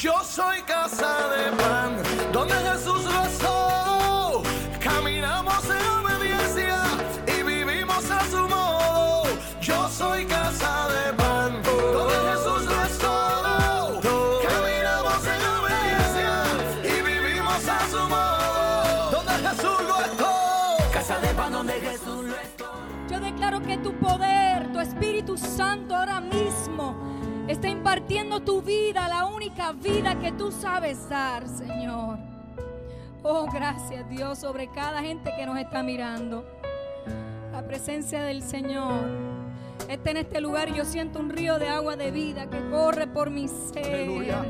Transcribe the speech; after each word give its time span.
Yo 0.00 0.14
soy 0.22 0.62
casa 0.62 1.28
de 1.28 1.50
pan, 1.56 1.96
donde 2.32 2.54
Jesús 2.54 3.02
rezó. 3.04 4.44
Caminamos 4.78 5.64
en 5.64 5.86
obediencia 5.90 6.84
y 7.26 7.42
vivimos 7.42 8.08
a 8.08 8.20
su 8.30 8.48
modo. 8.48 9.24
Yo 9.60 9.88
soy 9.88 10.24
casa 10.24 10.86
de 10.86 11.12
pan, 11.14 11.60
donde 11.64 12.14
Jesús 12.30 12.64
rezó. 12.76 14.00
Caminamos 14.48 15.26
en 15.34 15.42
obediencia 15.58 16.44
y 16.84 17.02
vivimos 17.02 17.68
a 17.68 17.80
su 17.90 18.08
modo. 18.08 19.10
Donde 19.10 19.48
Jesús 19.48 19.80
lo 19.82 19.98
es 19.98 20.92
Casa 20.92 21.18
de 21.18 21.34
pan, 21.34 21.50
donde 21.52 21.72
Jesús 21.72 22.24
lo 22.24 22.36
es 22.36 23.10
Yo 23.10 23.18
declaro 23.18 23.60
que 23.62 23.76
tu 23.78 23.92
poder, 23.98 24.72
tu 24.72 24.78
Espíritu 24.78 25.36
Santo 25.36 25.96
ahora 25.96 26.20
mismo 26.20 27.17
está 27.88 27.96
impartiendo 27.96 28.40
tu 28.40 28.60
vida, 28.60 29.08
la 29.08 29.26
única 29.26 29.72
vida 29.72 30.18
que 30.18 30.32
tú 30.32 30.52
sabes 30.52 31.08
dar, 31.08 31.48
Señor. 31.48 32.18
Oh, 33.22 33.46
gracias 33.46 34.08
Dios 34.10 34.38
sobre 34.38 34.68
cada 34.68 35.00
gente 35.00 35.32
que 35.36 35.46
nos 35.46 35.58
está 35.58 35.82
mirando. 35.82 36.44
La 37.50 37.66
presencia 37.66 38.22
del 38.22 38.42
Señor 38.42 38.92
está 39.88 40.10
en 40.10 40.18
este 40.18 40.40
lugar 40.40 40.72
yo 40.74 40.84
siento 40.84 41.18
un 41.18 41.30
río 41.30 41.58
de 41.58 41.68
agua 41.68 41.96
de 41.96 42.10
vida 42.10 42.48
que 42.50 42.60
corre 42.70 43.06
por 43.06 43.30
mi 43.30 43.48
ser. 43.48 43.86
Aleluya. 43.86 44.44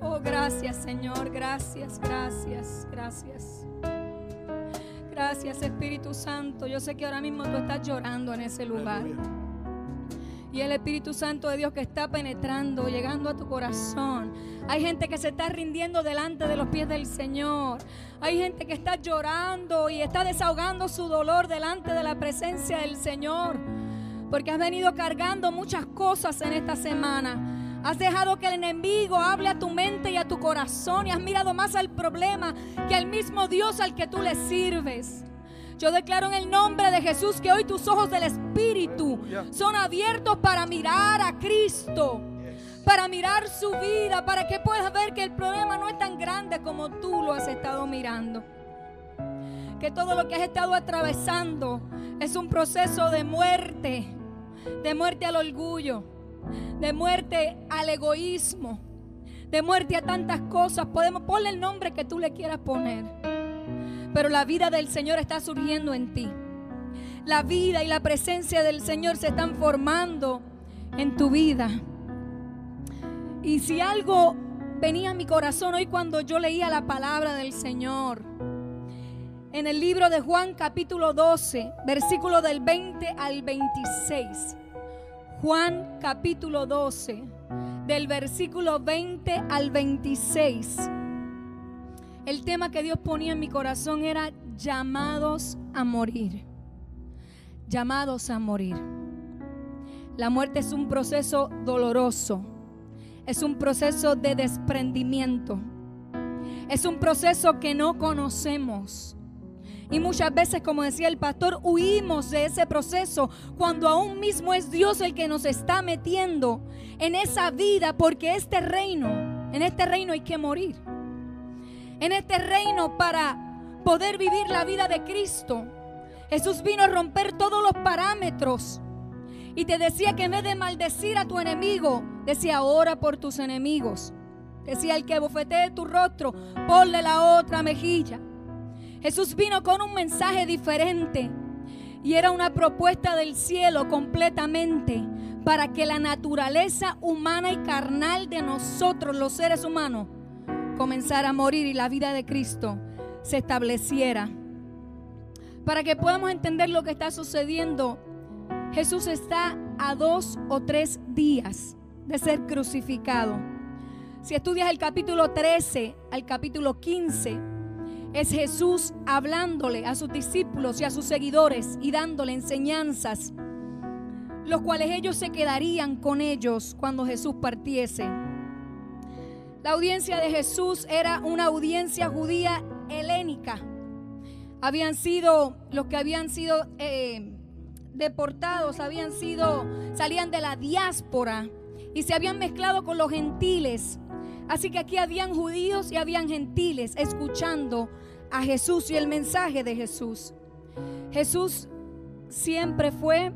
Oh, 0.00 0.18
gracias 0.20 0.76
Señor, 0.76 1.30
gracias, 1.30 2.00
gracias, 2.00 2.86
gracias. 2.90 3.64
Gracias 5.10 5.62
Espíritu 5.62 6.14
Santo. 6.14 6.66
Yo 6.66 6.80
sé 6.80 6.96
que 6.96 7.04
ahora 7.04 7.20
mismo 7.20 7.44
tú 7.44 7.56
estás 7.58 7.86
llorando 7.86 8.34
en 8.34 8.40
ese 8.40 8.66
lugar. 8.66 9.04
Y 10.52 10.60
el 10.60 10.70
Espíritu 10.70 11.14
Santo 11.14 11.48
de 11.48 11.56
Dios 11.56 11.72
que 11.72 11.80
está 11.80 12.08
penetrando, 12.08 12.86
llegando 12.86 13.30
a 13.30 13.36
tu 13.36 13.48
corazón. 13.48 14.34
Hay 14.68 14.82
gente 14.82 15.08
que 15.08 15.16
se 15.16 15.28
está 15.28 15.48
rindiendo 15.48 16.02
delante 16.02 16.46
de 16.46 16.56
los 16.56 16.68
pies 16.68 16.86
del 16.86 17.06
Señor. 17.06 17.78
Hay 18.20 18.36
gente 18.36 18.66
que 18.66 18.74
está 18.74 18.96
llorando 18.96 19.88
y 19.88 20.02
está 20.02 20.24
desahogando 20.24 20.88
su 20.88 21.08
dolor 21.08 21.48
delante 21.48 21.94
de 21.94 22.02
la 22.02 22.18
presencia 22.18 22.78
del 22.78 22.96
Señor. 22.96 23.58
Porque 24.30 24.50
has 24.50 24.58
venido 24.58 24.94
cargando 24.94 25.50
muchas 25.52 25.86
cosas 25.86 26.38
en 26.42 26.52
esta 26.52 26.76
semana. 26.76 27.80
Has 27.82 27.98
dejado 27.98 28.38
que 28.38 28.46
el 28.46 28.54
enemigo 28.54 29.16
hable 29.16 29.48
a 29.48 29.58
tu 29.58 29.70
mente 29.70 30.10
y 30.10 30.18
a 30.18 30.28
tu 30.28 30.38
corazón 30.38 31.06
y 31.06 31.10
has 31.10 31.20
mirado 31.20 31.54
más 31.54 31.74
al 31.74 31.90
problema 31.90 32.54
que 32.88 32.94
al 32.94 33.06
mismo 33.06 33.48
Dios 33.48 33.80
al 33.80 33.94
que 33.94 34.06
tú 34.06 34.20
le 34.20 34.34
sirves. 34.34 35.24
Yo 35.78 35.90
declaro 35.90 36.28
en 36.28 36.34
el 36.34 36.50
nombre 36.50 36.90
de 36.90 37.00
Jesús 37.00 37.40
que 37.40 37.52
hoy 37.52 37.64
tus 37.64 37.88
ojos 37.88 38.10
del 38.10 38.22
Espíritu 38.24 39.18
son 39.50 39.74
abiertos 39.74 40.36
para 40.38 40.66
mirar 40.66 41.20
a 41.20 41.38
Cristo, 41.38 42.20
para 42.84 43.08
mirar 43.08 43.48
su 43.48 43.70
vida, 43.78 44.24
para 44.24 44.46
que 44.46 44.60
puedas 44.60 44.92
ver 44.92 45.14
que 45.14 45.24
el 45.24 45.32
problema 45.32 45.78
no 45.78 45.88
es 45.88 45.98
tan 45.98 46.18
grande 46.18 46.60
como 46.62 46.90
tú 46.90 47.22
lo 47.22 47.32
has 47.32 47.48
estado 47.48 47.86
mirando. 47.86 48.42
Que 49.80 49.90
todo 49.90 50.14
lo 50.14 50.28
que 50.28 50.36
has 50.36 50.42
estado 50.42 50.74
atravesando 50.74 51.80
es 52.20 52.36
un 52.36 52.48
proceso 52.48 53.10
de 53.10 53.24
muerte, 53.24 54.06
de 54.84 54.94
muerte 54.94 55.26
al 55.26 55.36
orgullo, 55.36 56.04
de 56.80 56.92
muerte 56.92 57.56
al 57.68 57.88
egoísmo, 57.88 58.80
de 59.48 59.62
muerte 59.62 59.96
a 59.96 60.02
tantas 60.02 60.40
cosas. 60.42 60.86
Podemos 60.86 61.22
ponerle 61.22 61.50
el 61.50 61.60
nombre 61.60 61.92
que 61.92 62.04
tú 62.04 62.20
le 62.20 62.32
quieras 62.32 62.58
poner. 62.58 63.41
Pero 64.14 64.28
la 64.28 64.44
vida 64.44 64.70
del 64.70 64.88
Señor 64.88 65.18
está 65.18 65.40
surgiendo 65.40 65.94
en 65.94 66.12
ti. 66.14 66.30
La 67.24 67.42
vida 67.42 67.82
y 67.82 67.88
la 67.88 68.00
presencia 68.00 68.62
del 68.62 68.80
Señor 68.80 69.16
se 69.16 69.28
están 69.28 69.54
formando 69.54 70.42
en 70.96 71.16
tu 71.16 71.30
vida. 71.30 71.70
Y 73.42 73.60
si 73.60 73.80
algo 73.80 74.36
venía 74.80 75.10
a 75.10 75.14
mi 75.14 75.26
corazón 75.26 75.74
hoy 75.74 75.86
cuando 75.86 76.20
yo 76.20 76.38
leía 76.38 76.68
la 76.68 76.86
palabra 76.86 77.34
del 77.34 77.52
Señor, 77.52 78.22
en 79.52 79.66
el 79.66 79.80
libro 79.80 80.08
de 80.08 80.20
Juan 80.20 80.54
capítulo 80.54 81.12
12, 81.12 81.72
versículo 81.86 82.40
del 82.40 82.60
20 82.60 83.06
al 83.18 83.42
26. 83.42 84.56
Juan 85.42 85.98
capítulo 86.00 86.66
12, 86.66 87.22
del 87.86 88.06
versículo 88.06 88.80
20 88.80 89.44
al 89.50 89.70
26. 89.70 90.76
El 92.24 92.44
tema 92.44 92.70
que 92.70 92.84
Dios 92.84 92.98
ponía 92.98 93.32
en 93.32 93.40
mi 93.40 93.48
corazón 93.48 94.04
era 94.04 94.30
llamados 94.56 95.58
a 95.74 95.82
morir. 95.82 96.44
Llamados 97.68 98.30
a 98.30 98.38
morir. 98.38 98.76
La 100.16 100.30
muerte 100.30 100.60
es 100.60 100.72
un 100.72 100.88
proceso 100.88 101.50
doloroso. 101.64 102.44
Es 103.26 103.42
un 103.42 103.56
proceso 103.56 104.14
de 104.14 104.36
desprendimiento. 104.36 105.58
Es 106.68 106.84
un 106.84 107.00
proceso 107.00 107.58
que 107.58 107.74
no 107.74 107.98
conocemos. 107.98 109.16
Y 109.90 109.98
muchas 109.98 110.32
veces, 110.32 110.62
como 110.62 110.84
decía 110.84 111.08
el 111.08 111.18
pastor, 111.18 111.58
huimos 111.64 112.30
de 112.30 112.44
ese 112.44 112.66
proceso 112.66 113.30
cuando 113.58 113.88
aún 113.88 114.20
mismo 114.20 114.54
es 114.54 114.70
Dios 114.70 115.00
el 115.00 115.12
que 115.14 115.26
nos 115.26 115.44
está 115.44 115.82
metiendo 115.82 116.62
en 117.00 117.16
esa 117.16 117.50
vida, 117.50 117.96
porque 117.96 118.36
este 118.36 118.60
reino, 118.60 119.08
en 119.52 119.60
este 119.60 119.86
reino 119.86 120.12
hay 120.12 120.20
que 120.20 120.38
morir. 120.38 120.76
En 122.02 122.10
este 122.10 122.36
reino 122.36 122.98
para 122.98 123.38
poder 123.84 124.18
vivir 124.18 124.48
la 124.48 124.64
vida 124.64 124.88
de 124.88 125.04
Cristo. 125.04 125.64
Jesús 126.30 126.64
vino 126.64 126.82
a 126.82 126.88
romper 126.88 127.30
todos 127.30 127.62
los 127.62 127.80
parámetros 127.84 128.80
y 129.54 129.66
te 129.66 129.78
decía 129.78 130.16
que 130.16 130.24
en 130.24 130.32
vez 130.32 130.42
de 130.42 130.56
maldecir 130.56 131.16
a 131.16 131.26
tu 131.26 131.38
enemigo, 131.38 132.02
decía 132.26 132.64
ora 132.64 132.98
por 132.98 133.18
tus 133.18 133.38
enemigos. 133.38 134.12
Decía 134.64 134.96
el 134.96 135.04
que 135.04 135.20
bofetee 135.20 135.70
tu 135.70 135.84
rostro, 135.84 136.32
ponle 136.66 137.02
la 137.02 137.38
otra 137.38 137.62
mejilla. 137.62 138.18
Jesús 139.00 139.36
vino 139.36 139.62
con 139.62 139.80
un 139.80 139.94
mensaje 139.94 140.44
diferente 140.44 141.30
y 142.02 142.14
era 142.14 142.32
una 142.32 142.52
propuesta 142.52 143.14
del 143.14 143.36
cielo 143.36 143.88
completamente 143.88 145.04
para 145.44 145.72
que 145.72 145.86
la 145.86 146.00
naturaleza 146.00 146.98
humana 147.00 147.52
y 147.52 147.58
carnal 147.58 148.28
de 148.28 148.42
nosotros, 148.42 149.14
los 149.14 149.34
seres 149.34 149.64
humanos, 149.64 150.08
comenzara 150.82 151.28
a 151.28 151.32
morir 151.32 151.64
y 151.68 151.74
la 151.74 151.88
vida 151.88 152.12
de 152.12 152.24
Cristo 152.24 152.76
se 153.22 153.36
estableciera. 153.36 154.28
Para 155.64 155.84
que 155.84 155.94
podamos 155.94 156.28
entender 156.28 156.70
lo 156.70 156.82
que 156.82 156.90
está 156.90 157.12
sucediendo, 157.12 158.00
Jesús 158.72 159.06
está 159.06 159.56
a 159.78 159.94
dos 159.94 160.40
o 160.48 160.60
tres 160.60 160.98
días 161.06 161.76
de 162.08 162.18
ser 162.18 162.40
crucificado. 162.48 163.38
Si 164.22 164.34
estudias 164.34 164.68
el 164.72 164.78
capítulo 164.78 165.30
13 165.30 165.94
al 166.10 166.26
capítulo 166.26 166.80
15, 166.80 167.38
es 168.12 168.30
Jesús 168.30 168.92
hablándole 169.06 169.86
a 169.86 169.94
sus 169.94 170.08
discípulos 170.08 170.80
y 170.80 170.84
a 170.84 170.90
sus 170.90 171.04
seguidores 171.04 171.78
y 171.80 171.92
dándole 171.92 172.32
enseñanzas, 172.32 173.32
los 174.44 174.62
cuales 174.62 174.90
ellos 174.90 175.14
se 175.14 175.30
quedarían 175.30 175.94
con 175.94 176.20
ellos 176.20 176.74
cuando 176.76 177.06
Jesús 177.06 177.36
partiese. 177.40 178.31
La 179.62 179.72
audiencia 179.72 180.16
de 180.16 180.28
Jesús 180.28 180.86
era 180.90 181.20
una 181.20 181.44
audiencia 181.44 182.08
judía 182.08 182.64
helénica. 182.88 183.60
Habían 184.60 184.96
sido 184.96 185.56
los 185.70 185.86
que 185.86 185.96
habían 185.96 186.30
sido 186.30 186.66
eh, 186.78 187.32
deportados, 187.94 188.80
habían 188.80 189.12
sido, 189.12 189.64
salían 189.94 190.32
de 190.32 190.40
la 190.40 190.56
diáspora 190.56 191.48
y 191.94 192.02
se 192.02 192.12
habían 192.12 192.40
mezclado 192.40 192.84
con 192.84 192.98
los 192.98 193.08
gentiles. 193.08 194.00
Así 194.48 194.68
que 194.70 194.80
aquí 194.80 194.96
habían 194.96 195.32
judíos 195.32 195.92
y 195.92 195.96
habían 195.96 196.28
gentiles 196.28 196.94
escuchando 196.96 197.88
a 198.32 198.42
Jesús 198.42 198.90
y 198.90 198.96
el 198.96 199.06
mensaje 199.06 199.62
de 199.62 199.76
Jesús. 199.76 200.34
Jesús 201.12 201.68
siempre 202.28 202.90
fue, 202.90 203.32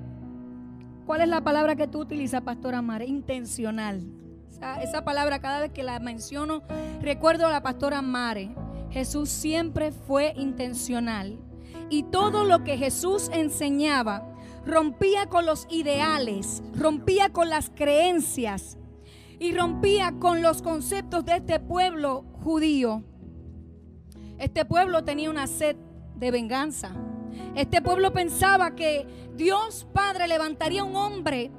¿cuál 1.06 1.20
es 1.20 1.28
la 1.28 1.44
palabra 1.44 1.76
que 1.76 1.86
tú 1.86 2.00
utilizas, 2.00 2.42
Pastora 2.42 2.82
Mare? 2.82 3.06
Intencional. 3.06 4.25
Esa, 4.80 5.04
palabra 5.04 5.40
cada 5.40 5.60
vez 5.60 5.72
que 5.72 5.82
la 5.82 6.00
menciono, 6.00 6.62
recuerdo 7.00 7.46
a 7.46 7.50
la 7.50 7.62
Pastora 7.62 8.00
Mare. 8.00 8.54
Jesús 8.90 9.28
siempre 9.28 9.92
fue 9.92 10.32
intencional. 10.36 11.38
Y 11.90 12.04
todo 12.04 12.44
lo 12.44 12.64
que 12.64 12.78
Jesús 12.78 13.30
enseñaba 13.32 14.26
rompía 14.64 15.26
con 15.26 15.44
los 15.44 15.66
ideales, 15.70 16.62
rompía 16.74 17.32
con 17.32 17.50
las 17.50 17.70
creencias 17.70 18.78
y 19.38 19.52
rompía 19.52 20.14
con 20.18 20.42
los 20.42 20.62
conceptos 20.62 21.24
de 21.26 21.36
este 21.36 21.60
pueblo 21.60 22.24
judío. 22.42 23.04
Este 24.38 24.64
pueblo 24.64 25.04
tenía 25.04 25.30
una 25.30 25.46
sed 25.46 25.76
de 26.16 26.30
venganza. 26.30 26.92
Este 27.54 27.82
pueblo 27.82 28.12
pensaba 28.12 28.74
que 28.74 29.06
Dios 29.34 29.86
Padre 29.92 30.26
levantaría 30.26 30.82
un 30.82 30.96
hombre 30.96 31.50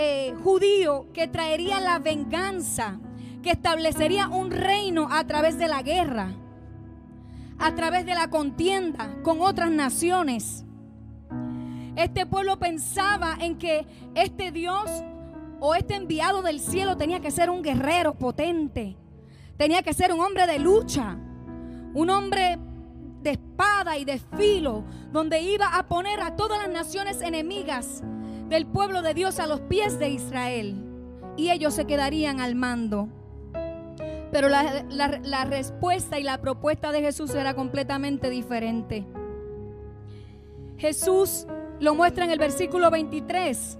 eh, 0.00 0.32
judío 0.44 1.06
que 1.12 1.26
traería 1.26 1.80
la 1.80 1.98
venganza, 1.98 3.00
que 3.42 3.50
establecería 3.50 4.28
un 4.28 4.52
reino 4.52 5.08
a 5.10 5.26
través 5.26 5.58
de 5.58 5.66
la 5.66 5.82
guerra, 5.82 6.36
a 7.58 7.74
través 7.74 8.06
de 8.06 8.14
la 8.14 8.30
contienda 8.30 9.16
con 9.24 9.40
otras 9.40 9.72
naciones. 9.72 10.64
Este 11.96 12.26
pueblo 12.26 12.60
pensaba 12.60 13.38
en 13.40 13.58
que 13.58 13.84
este 14.14 14.52
Dios 14.52 14.88
o 15.58 15.74
este 15.74 15.96
enviado 15.96 16.42
del 16.42 16.60
cielo 16.60 16.96
tenía 16.96 17.18
que 17.18 17.32
ser 17.32 17.50
un 17.50 17.60
guerrero 17.60 18.14
potente. 18.14 18.96
Tenía 19.56 19.82
que 19.82 19.94
ser 19.94 20.12
un 20.12 20.20
hombre 20.20 20.46
de 20.46 20.60
lucha. 20.60 21.18
Un 21.94 22.08
hombre 22.10 22.56
de 23.22 23.30
espada 23.30 23.98
y 23.98 24.04
de 24.04 24.20
filo, 24.36 24.84
donde 25.10 25.40
iba 25.40 25.76
a 25.76 25.88
poner 25.88 26.20
a 26.20 26.36
todas 26.36 26.62
las 26.62 26.70
naciones 26.70 27.20
enemigas 27.20 28.04
del 28.48 28.66
pueblo 28.66 29.02
de 29.02 29.14
Dios 29.14 29.38
a 29.38 29.46
los 29.46 29.60
pies 29.60 29.98
de 29.98 30.08
Israel. 30.08 30.84
Y 31.36 31.50
ellos 31.50 31.74
se 31.74 31.86
quedarían 31.86 32.40
al 32.40 32.54
mando. 32.54 33.08
Pero 34.32 34.48
la, 34.48 34.84
la 34.88 35.44
respuesta 35.44 36.18
y 36.18 36.22
la 36.22 36.38
propuesta 36.40 36.92
de 36.92 37.00
Jesús 37.00 37.34
era 37.34 37.54
completamente 37.54 38.28
diferente. 38.28 39.06
Jesús 40.76 41.46
lo 41.80 41.94
muestra 41.94 42.24
en 42.24 42.30
el 42.30 42.38
versículo 42.38 42.90
23, 42.90 43.78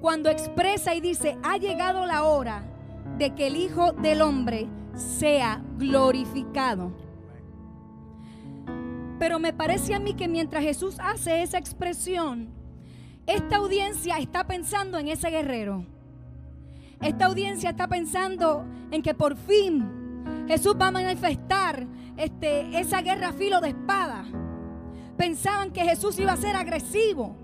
cuando 0.00 0.30
expresa 0.30 0.94
y 0.94 1.00
dice, 1.00 1.38
ha 1.42 1.58
llegado 1.58 2.06
la 2.06 2.24
hora 2.24 2.64
de 3.18 3.34
que 3.34 3.48
el 3.48 3.56
Hijo 3.56 3.92
del 3.92 4.22
Hombre 4.22 4.68
sea 4.94 5.62
glorificado. 5.76 6.92
Pero 9.18 9.38
me 9.38 9.52
parece 9.52 9.94
a 9.94 10.00
mí 10.00 10.14
que 10.14 10.28
mientras 10.28 10.62
Jesús 10.62 10.96
hace 10.98 11.42
esa 11.42 11.58
expresión, 11.58 12.48
esta 13.30 13.56
audiencia 13.56 14.18
está 14.18 14.44
pensando 14.44 14.98
en 14.98 15.08
ese 15.08 15.30
guerrero. 15.30 15.84
Esta 17.00 17.26
audiencia 17.26 17.70
está 17.70 17.86
pensando 17.86 18.64
en 18.90 19.02
que 19.02 19.14
por 19.14 19.36
fin 19.36 20.44
Jesús 20.48 20.74
va 20.80 20.88
a 20.88 20.90
manifestar 20.90 21.86
este, 22.16 22.78
esa 22.78 23.00
guerra 23.02 23.32
filo 23.32 23.60
de 23.60 23.68
espada 23.68 24.24
pensaban 25.16 25.70
que 25.70 25.84
Jesús 25.84 26.18
iba 26.18 26.32
a 26.32 26.36
ser 26.36 26.56
agresivo. 26.56 27.36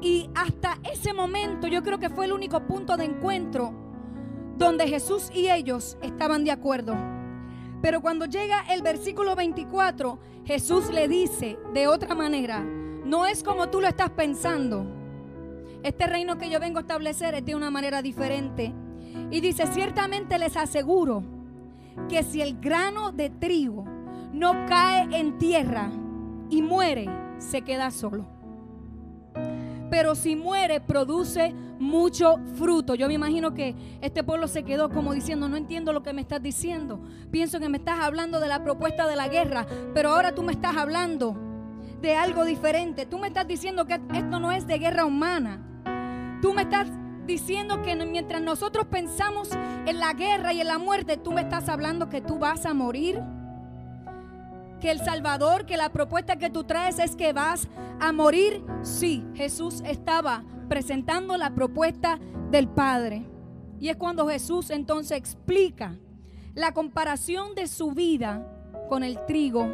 Y 0.00 0.28
hasta 0.34 0.78
ese 0.90 1.12
momento 1.12 1.66
yo 1.66 1.82
creo 1.82 1.98
que 1.98 2.10
fue 2.10 2.24
el 2.24 2.32
único 2.32 2.60
punto 2.66 2.96
de 2.96 3.04
encuentro 3.04 3.72
donde 4.56 4.88
Jesús 4.88 5.30
y 5.32 5.50
ellos 5.50 5.98
estaban 6.02 6.42
de 6.42 6.50
acuerdo. 6.50 6.96
Pero 7.80 8.00
cuando 8.00 8.26
llega 8.26 8.64
el 8.70 8.82
versículo 8.82 9.36
24, 9.36 10.18
Jesús 10.44 10.90
le 10.90 11.06
dice 11.06 11.58
de 11.72 11.86
otra 11.86 12.14
manera, 12.14 12.64
no 13.04 13.26
es 13.26 13.42
como 13.42 13.68
tú 13.68 13.80
lo 13.80 13.88
estás 13.88 14.10
pensando. 14.10 14.84
Este 15.82 16.06
reino 16.06 16.38
que 16.38 16.50
yo 16.50 16.60
vengo 16.60 16.78
a 16.78 16.82
establecer 16.82 17.34
es 17.34 17.44
de 17.44 17.54
una 17.54 17.70
manera 17.70 18.02
diferente. 18.02 18.72
Y 19.30 19.40
dice, 19.40 19.66
ciertamente 19.66 20.38
les 20.38 20.56
aseguro 20.56 21.22
que 22.08 22.22
si 22.22 22.42
el 22.42 22.60
grano 22.60 23.12
de 23.12 23.30
trigo 23.30 23.84
no 24.32 24.66
cae 24.66 25.08
en 25.18 25.38
tierra 25.38 25.90
y 26.50 26.62
muere, 26.62 27.08
se 27.38 27.62
queda 27.62 27.90
solo. 27.90 28.26
Pero 29.90 30.14
si 30.14 30.36
muere, 30.36 30.80
produce 30.80 31.52
mucho 31.80 32.38
fruto. 32.54 32.94
Yo 32.94 33.08
me 33.08 33.14
imagino 33.14 33.54
que 33.54 33.74
este 34.00 34.22
pueblo 34.22 34.46
se 34.46 34.62
quedó 34.62 34.90
como 34.90 35.14
diciendo, 35.14 35.48
no 35.48 35.56
entiendo 35.56 35.92
lo 35.92 36.02
que 36.02 36.12
me 36.12 36.20
estás 36.20 36.42
diciendo. 36.42 37.00
Pienso 37.30 37.58
que 37.58 37.68
me 37.68 37.78
estás 37.78 37.98
hablando 38.00 38.38
de 38.38 38.48
la 38.48 38.62
propuesta 38.62 39.08
de 39.08 39.16
la 39.16 39.28
guerra, 39.28 39.66
pero 39.94 40.10
ahora 40.10 40.34
tú 40.34 40.42
me 40.42 40.52
estás 40.52 40.76
hablando 40.76 41.49
de 42.00 42.16
algo 42.16 42.44
diferente. 42.44 43.06
Tú 43.06 43.18
me 43.18 43.28
estás 43.28 43.46
diciendo 43.46 43.86
que 43.86 43.94
esto 43.94 44.40
no 44.40 44.52
es 44.52 44.66
de 44.66 44.78
guerra 44.78 45.04
humana. 45.04 46.38
Tú 46.40 46.54
me 46.54 46.62
estás 46.62 46.88
diciendo 47.26 47.82
que 47.82 47.94
mientras 47.94 48.40
nosotros 48.40 48.86
pensamos 48.86 49.50
en 49.86 50.00
la 50.00 50.14
guerra 50.14 50.52
y 50.52 50.60
en 50.60 50.68
la 50.68 50.78
muerte, 50.78 51.16
tú 51.16 51.32
me 51.32 51.42
estás 51.42 51.68
hablando 51.68 52.08
que 52.08 52.20
tú 52.20 52.38
vas 52.38 52.64
a 52.66 52.74
morir 52.74 53.20
que 54.80 54.90
el 54.90 54.98
Salvador, 55.00 55.66
que 55.66 55.76
la 55.76 55.90
propuesta 55.90 56.36
que 56.36 56.48
tú 56.48 56.64
traes 56.64 56.98
es 56.98 57.14
que 57.14 57.34
vas 57.34 57.68
a 58.00 58.12
morir. 58.12 58.64
Sí, 58.82 59.24
Jesús 59.34 59.82
estaba 59.84 60.42
presentando 60.68 61.36
la 61.36 61.54
propuesta 61.54 62.18
del 62.50 62.66
Padre. 62.66 63.26
Y 63.78 63.90
es 63.90 63.96
cuando 63.96 64.26
Jesús 64.26 64.70
entonces 64.70 65.18
explica 65.18 65.98
la 66.54 66.72
comparación 66.72 67.54
de 67.54 67.66
su 67.66 67.92
vida 67.92 68.46
con 68.88 69.04
el 69.04 69.24
trigo, 69.26 69.68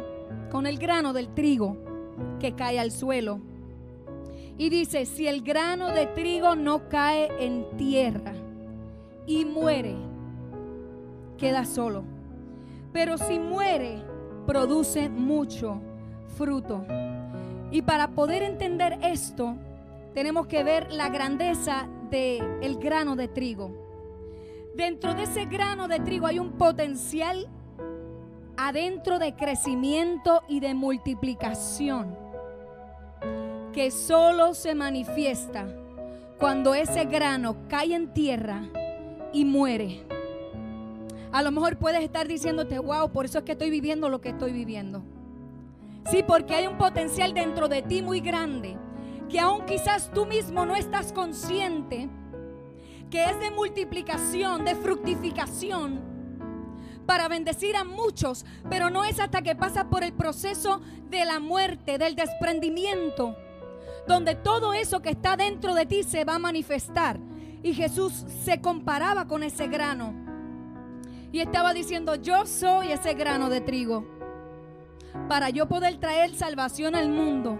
con 0.51 0.67
el 0.67 0.77
grano 0.77 1.13
del 1.13 1.33
trigo 1.33 1.86
que 2.39 2.53
cae 2.53 2.79
al 2.79 2.91
suelo. 2.91 3.39
Y 4.57 4.69
dice, 4.69 5.05
si 5.05 5.27
el 5.27 5.41
grano 5.41 5.89
de 5.89 6.07
trigo 6.07 6.55
no 6.55 6.89
cae 6.89 7.29
en 7.39 7.65
tierra 7.77 8.33
y 9.25 9.45
muere, 9.45 9.95
queda 11.37 11.65
solo. 11.65 12.03
Pero 12.91 13.17
si 13.17 13.37
muere, 13.37 14.01
produce 14.47 15.09
mucho 15.09 15.79
fruto. 16.37 16.85
Y 17.69 17.81
para 17.81 18.09
poder 18.09 18.43
entender 18.43 18.97
esto, 19.03 19.55
tenemos 20.13 20.47
que 20.47 20.63
ver 20.63 20.91
la 20.91 21.09
grandeza 21.09 21.87
del 22.09 22.41
el 22.61 22.77
grano 22.77 23.15
de 23.15 23.27
trigo. 23.27 23.71
Dentro 24.75 25.13
de 25.13 25.23
ese 25.23 25.45
grano 25.45 25.87
de 25.87 25.99
trigo 25.99 26.27
hay 26.27 26.39
un 26.39 26.53
potencial 26.53 27.47
adentro 28.57 29.19
de 29.19 29.35
crecimiento 29.35 30.41
y 30.47 30.59
de 30.59 30.73
multiplicación 30.73 32.17
que 33.71 33.91
solo 33.91 34.55
se 34.55 34.73
manifiesta 34.73 35.67
cuando 36.39 36.73
ese 36.73 37.05
grano 37.05 37.57
cae 37.69 37.93
en 37.93 38.11
tierra 38.11 38.63
y 39.31 39.45
muere. 39.45 40.03
A 41.31 41.43
lo 41.43 41.51
mejor 41.51 41.77
puedes 41.77 42.03
estar 42.03 42.27
diciéndote, 42.27 42.79
wow, 42.79 43.11
por 43.11 43.25
eso 43.25 43.37
es 43.37 43.43
que 43.43 43.51
estoy 43.51 43.69
viviendo 43.69 44.09
lo 44.09 44.21
que 44.21 44.29
estoy 44.29 44.51
viviendo. 44.51 45.03
Sí, 46.09 46.23
porque 46.25 46.55
hay 46.55 46.65
un 46.65 46.79
potencial 46.79 47.35
dentro 47.35 47.67
de 47.67 47.83
ti 47.83 48.01
muy 48.01 48.21
grande, 48.21 48.77
que 49.29 49.39
aún 49.39 49.65
quizás 49.65 50.09
tú 50.11 50.25
mismo 50.25 50.65
no 50.65 50.75
estás 50.75 51.13
consciente, 51.13 52.09
que 53.11 53.25
es 53.25 53.39
de 53.39 53.51
multiplicación, 53.51 54.65
de 54.65 54.73
fructificación, 54.73 56.16
para 57.07 57.27
bendecir 57.27 57.75
a 57.75 57.83
muchos, 57.83 58.45
pero 58.69 58.91
no 58.91 59.03
es 59.03 59.19
hasta 59.19 59.41
que 59.41 59.55
pasa 59.55 59.89
por 59.89 60.03
el 60.03 60.13
proceso 60.13 60.81
de 61.09 61.25
la 61.25 61.39
muerte, 61.39 61.97
del 61.97 62.15
desprendimiento, 62.15 63.35
donde 64.07 64.35
todo 64.35 64.73
eso 64.73 65.01
que 65.01 65.09
está 65.09 65.35
dentro 65.37 65.73
de 65.73 65.87
ti 65.87 66.03
se 66.03 66.25
va 66.25 66.35
a 66.35 66.39
manifestar. 66.39 67.17
Y 67.63 67.73
Jesús 67.73 68.25
se 68.43 68.61
comparaba 68.61 69.25
con 69.27 69.41
ese 69.41 69.67
grano 69.67 70.13
y 71.31 71.39
estaba 71.39 71.73
diciendo, 71.73 72.15
yo 72.15 72.45
soy 72.45 72.91
ese 72.91 73.13
grano 73.13 73.49
de 73.49 73.61
trigo. 73.61 74.05
Para 75.27 75.49
yo 75.49 75.67
poder 75.67 75.97
traer 75.97 76.35
salvación 76.35 76.93
al 76.93 77.09
mundo, 77.09 77.57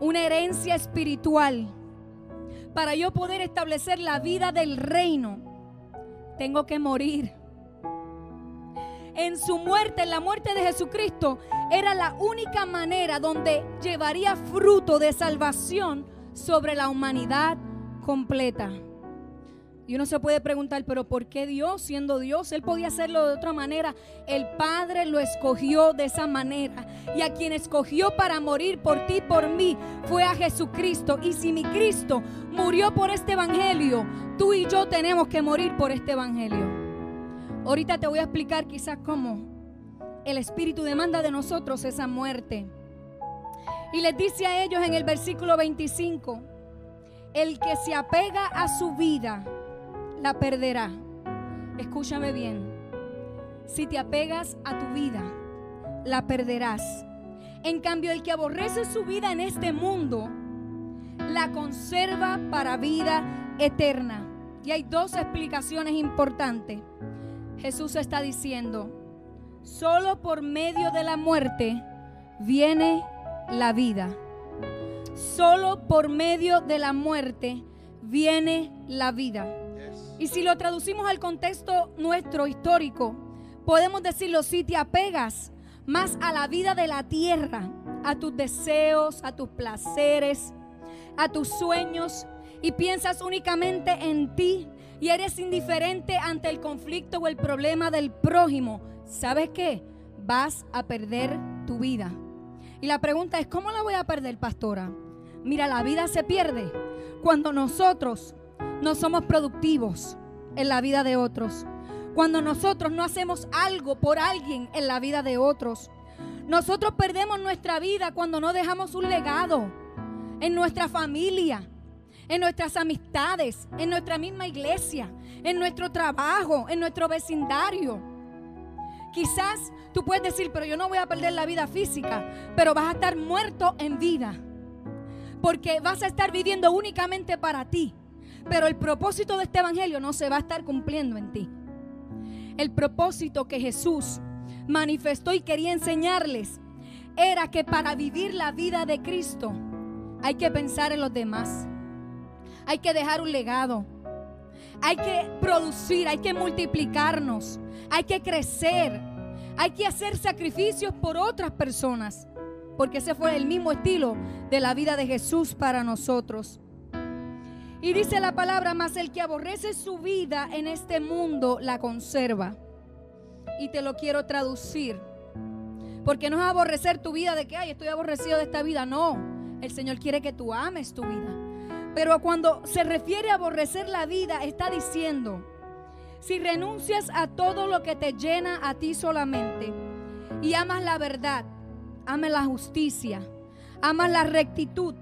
una 0.00 0.20
herencia 0.20 0.74
espiritual, 0.74 1.72
para 2.74 2.94
yo 2.94 3.12
poder 3.12 3.40
establecer 3.40 3.98
la 3.98 4.18
vida 4.18 4.52
del 4.52 4.76
reino, 4.76 5.38
tengo 6.38 6.66
que 6.66 6.78
morir. 6.78 7.43
En 9.16 9.38
su 9.38 9.58
muerte, 9.58 10.02
en 10.02 10.10
la 10.10 10.20
muerte 10.20 10.54
de 10.54 10.62
Jesucristo, 10.62 11.38
era 11.70 11.94
la 11.94 12.14
única 12.14 12.66
manera 12.66 13.20
donde 13.20 13.64
llevaría 13.80 14.34
fruto 14.34 14.98
de 14.98 15.12
salvación 15.12 16.04
sobre 16.32 16.74
la 16.74 16.88
humanidad 16.88 17.56
completa. 18.04 18.70
Y 19.86 19.94
uno 19.94 20.06
se 20.06 20.18
puede 20.18 20.40
preguntar, 20.40 20.84
pero 20.86 21.04
¿por 21.04 21.26
qué 21.26 21.46
Dios, 21.46 21.82
siendo 21.82 22.18
Dios, 22.18 22.50
Él 22.52 22.62
podía 22.62 22.86
hacerlo 22.86 23.26
de 23.26 23.34
otra 23.34 23.52
manera? 23.52 23.94
El 24.26 24.48
Padre 24.56 25.04
lo 25.04 25.20
escogió 25.20 25.92
de 25.92 26.06
esa 26.06 26.26
manera. 26.26 26.86
Y 27.14 27.20
a 27.20 27.34
quien 27.34 27.52
escogió 27.52 28.16
para 28.16 28.40
morir 28.40 28.78
por 28.78 29.06
ti, 29.06 29.20
por 29.20 29.48
mí, 29.48 29.76
fue 30.04 30.24
a 30.24 30.34
Jesucristo. 30.34 31.18
Y 31.22 31.34
si 31.34 31.52
mi 31.52 31.64
Cristo 31.64 32.22
murió 32.50 32.94
por 32.94 33.10
este 33.10 33.32
Evangelio, 33.32 34.06
tú 34.38 34.54
y 34.54 34.66
yo 34.66 34.88
tenemos 34.88 35.28
que 35.28 35.42
morir 35.42 35.76
por 35.76 35.92
este 35.92 36.12
Evangelio. 36.12 36.73
Ahorita 37.64 37.96
te 37.98 38.06
voy 38.06 38.18
a 38.18 38.24
explicar 38.24 38.66
quizás 38.66 38.98
cómo 39.04 39.38
el 40.26 40.36
Espíritu 40.36 40.82
demanda 40.82 41.22
de 41.22 41.30
nosotros 41.30 41.84
esa 41.84 42.06
muerte. 42.06 42.66
Y 43.92 44.00
les 44.00 44.16
dice 44.16 44.46
a 44.46 44.62
ellos 44.62 44.82
en 44.84 44.92
el 44.92 45.04
versículo 45.04 45.56
25, 45.56 46.40
el 47.32 47.58
que 47.58 47.76
se 47.76 47.94
apega 47.94 48.46
a 48.46 48.68
su 48.68 48.94
vida, 48.96 49.44
la 50.20 50.34
perderá. 50.38 50.90
Escúchame 51.78 52.32
bien. 52.32 52.70
Si 53.66 53.86
te 53.86 53.98
apegas 53.98 54.58
a 54.64 54.78
tu 54.78 54.86
vida, 54.92 55.22
la 56.04 56.26
perderás. 56.26 57.04
En 57.62 57.80
cambio, 57.80 58.12
el 58.12 58.22
que 58.22 58.32
aborrece 58.32 58.84
su 58.84 59.04
vida 59.04 59.32
en 59.32 59.40
este 59.40 59.72
mundo, 59.72 60.28
la 61.18 61.50
conserva 61.50 62.38
para 62.50 62.76
vida 62.76 63.56
eterna. 63.58 64.26
Y 64.64 64.70
hay 64.70 64.82
dos 64.82 65.14
explicaciones 65.14 65.94
importantes. 65.94 66.80
Jesús 67.64 67.96
está 67.96 68.20
diciendo, 68.20 68.90
solo 69.62 70.20
por 70.20 70.42
medio 70.42 70.90
de 70.90 71.02
la 71.02 71.16
muerte 71.16 71.82
viene 72.38 73.02
la 73.50 73.72
vida. 73.72 74.14
Solo 75.14 75.88
por 75.88 76.10
medio 76.10 76.60
de 76.60 76.78
la 76.78 76.92
muerte 76.92 77.64
viene 78.02 78.70
la 78.86 79.12
vida. 79.12 79.46
Y 80.18 80.26
si 80.26 80.42
lo 80.42 80.58
traducimos 80.58 81.08
al 81.08 81.18
contexto 81.18 81.90
nuestro 81.96 82.46
histórico, 82.46 83.16
podemos 83.64 84.02
decirlo, 84.02 84.42
si 84.42 84.62
te 84.62 84.76
apegas 84.76 85.50
más 85.86 86.18
a 86.20 86.34
la 86.34 86.46
vida 86.48 86.74
de 86.74 86.86
la 86.86 87.04
tierra, 87.04 87.70
a 88.04 88.14
tus 88.14 88.36
deseos, 88.36 89.20
a 89.24 89.34
tus 89.34 89.48
placeres, 89.48 90.52
a 91.16 91.30
tus 91.30 91.48
sueños, 91.48 92.26
y 92.60 92.72
piensas 92.72 93.22
únicamente 93.22 93.90
en 93.90 94.36
ti 94.36 94.68
y 95.00 95.08
eres 95.08 95.38
indiferente 95.38 96.16
ante 96.16 96.50
el 96.50 96.60
conflicto 96.60 97.18
o 97.18 97.26
el 97.26 97.36
problema 97.36 97.90
del 97.90 98.10
prójimo, 98.10 98.80
¿sabes 99.06 99.50
qué? 99.50 99.82
Vas 100.26 100.64
a 100.72 100.84
perder 100.84 101.38
tu 101.66 101.78
vida. 101.78 102.12
Y 102.80 102.86
la 102.86 103.00
pregunta 103.00 103.38
es, 103.38 103.46
¿cómo 103.46 103.70
la 103.70 103.82
voy 103.82 103.94
a 103.94 104.04
perder, 104.04 104.38
pastora? 104.38 104.90
Mira, 105.42 105.68
la 105.68 105.82
vida 105.82 106.08
se 106.08 106.24
pierde 106.24 106.72
cuando 107.22 107.52
nosotros 107.52 108.34
no 108.82 108.94
somos 108.94 109.24
productivos 109.24 110.16
en 110.56 110.68
la 110.68 110.80
vida 110.80 111.04
de 111.04 111.16
otros. 111.16 111.66
Cuando 112.14 112.42
nosotros 112.42 112.92
no 112.92 113.02
hacemos 113.02 113.48
algo 113.52 113.96
por 113.96 114.18
alguien 114.18 114.68
en 114.74 114.86
la 114.86 115.00
vida 115.00 115.22
de 115.22 115.38
otros. 115.38 115.90
Nosotros 116.46 116.94
perdemos 116.96 117.40
nuestra 117.40 117.80
vida 117.80 118.12
cuando 118.12 118.40
no 118.40 118.52
dejamos 118.52 118.94
un 118.94 119.08
legado 119.08 119.72
en 120.40 120.54
nuestra 120.54 120.88
familia, 120.88 121.68
en 122.28 122.40
nuestras 122.40 122.76
amistades, 122.76 123.68
en 123.78 123.90
nuestra 123.90 124.18
misma 124.18 124.46
iglesia, 124.46 125.10
en 125.42 125.58
nuestro 125.58 125.90
trabajo, 125.90 126.66
en 126.68 126.80
nuestro 126.80 127.08
vecindario. 127.08 128.00
Quizás 129.12 129.72
tú 129.92 130.04
puedes 130.04 130.22
decir, 130.22 130.50
pero 130.52 130.64
yo 130.66 130.76
no 130.76 130.88
voy 130.88 130.98
a 130.98 131.06
perder 131.06 131.32
la 131.32 131.46
vida 131.46 131.66
física, 131.66 132.28
pero 132.56 132.74
vas 132.74 132.88
a 132.88 132.92
estar 132.92 133.16
muerto 133.16 133.76
en 133.78 133.98
vida. 133.98 134.34
Porque 135.40 135.80
vas 135.80 136.02
a 136.02 136.06
estar 136.06 136.32
viviendo 136.32 136.72
únicamente 136.72 137.38
para 137.38 137.64
ti. 137.66 137.94
Pero 138.48 138.66
el 138.66 138.76
propósito 138.76 139.36
de 139.36 139.44
este 139.44 139.60
evangelio 139.60 140.00
no 140.00 140.12
se 140.12 140.28
va 140.28 140.36
a 140.36 140.40
estar 140.40 140.64
cumpliendo 140.64 141.16
en 141.16 141.32
ti. 141.32 141.48
El 142.56 142.70
propósito 142.70 143.46
que 143.46 143.60
Jesús 143.60 144.20
manifestó 144.68 145.32
y 145.32 145.40
quería 145.40 145.72
enseñarles 145.72 146.60
era 147.16 147.50
que 147.50 147.64
para 147.64 147.94
vivir 147.94 148.34
la 148.34 148.52
vida 148.52 148.86
de 148.86 149.00
Cristo 149.00 149.52
hay 150.22 150.34
que 150.34 150.50
pensar 150.50 150.92
en 150.92 151.00
los 151.00 151.12
demás. 151.12 151.68
Hay 152.66 152.78
que 152.78 152.92
dejar 152.92 153.20
un 153.20 153.32
legado. 153.32 153.84
Hay 154.80 154.96
que 154.96 155.30
producir, 155.40 156.08
hay 156.08 156.18
que 156.18 156.34
multiplicarnos, 156.34 157.58
hay 157.90 158.04
que 158.04 158.20
crecer, 158.20 159.00
hay 159.56 159.70
que 159.70 159.86
hacer 159.86 160.16
sacrificios 160.16 160.92
por 160.92 161.16
otras 161.16 161.52
personas, 161.52 162.26
porque 162.76 162.98
ese 162.98 163.14
fue 163.14 163.36
el 163.36 163.46
mismo 163.46 163.72
estilo 163.72 164.16
de 164.50 164.60
la 164.60 164.74
vida 164.74 164.96
de 164.96 165.06
Jesús 165.06 165.54
para 165.54 165.84
nosotros. 165.84 166.60
Y 167.80 167.92
dice 167.92 168.18
la 168.18 168.34
palabra, 168.34 168.74
más 168.74 168.96
el 168.96 169.10
que 169.10 169.20
aborrece 169.20 169.74
su 169.74 169.98
vida 169.98 170.48
en 170.52 170.66
este 170.66 171.00
mundo 171.00 171.58
la 171.60 171.78
conserva. 171.78 172.56
Y 173.60 173.68
te 173.68 173.82
lo 173.82 173.94
quiero 173.94 174.24
traducir. 174.24 174.98
Porque 176.02 176.30
no 176.30 176.38
es 176.38 176.44
aborrecer 176.44 176.98
tu 176.98 177.12
vida 177.12 177.34
de 177.34 177.46
que, 177.46 177.56
ay, 177.56 177.70
estoy 177.70 177.88
aborrecido 177.88 178.38
de 178.38 178.44
esta 178.44 178.62
vida. 178.62 178.86
No, 178.86 179.18
el 179.60 179.70
Señor 179.70 179.98
quiere 179.98 180.22
que 180.22 180.32
tú 180.32 180.54
ames 180.54 180.94
tu 180.94 181.02
vida. 181.02 181.43
Pero 181.94 182.18
cuando 182.18 182.66
se 182.66 182.82
refiere 182.82 183.30
a 183.30 183.34
aborrecer 183.34 183.88
la 183.88 184.04
vida, 184.06 184.42
está 184.42 184.68
diciendo, 184.68 185.44
si 186.20 186.38
renuncias 186.38 187.08
a 187.14 187.28
todo 187.28 187.66
lo 187.66 187.82
que 187.82 187.94
te 187.94 188.14
llena 188.14 188.58
a 188.62 188.74
ti 188.74 188.94
solamente 188.94 189.72
y 190.42 190.54
amas 190.54 190.82
la 190.82 190.98
verdad, 190.98 191.44
amas 192.06 192.30
la 192.30 192.44
justicia, 192.44 193.22
amas 193.80 194.10
la 194.10 194.24
rectitud, 194.24 194.94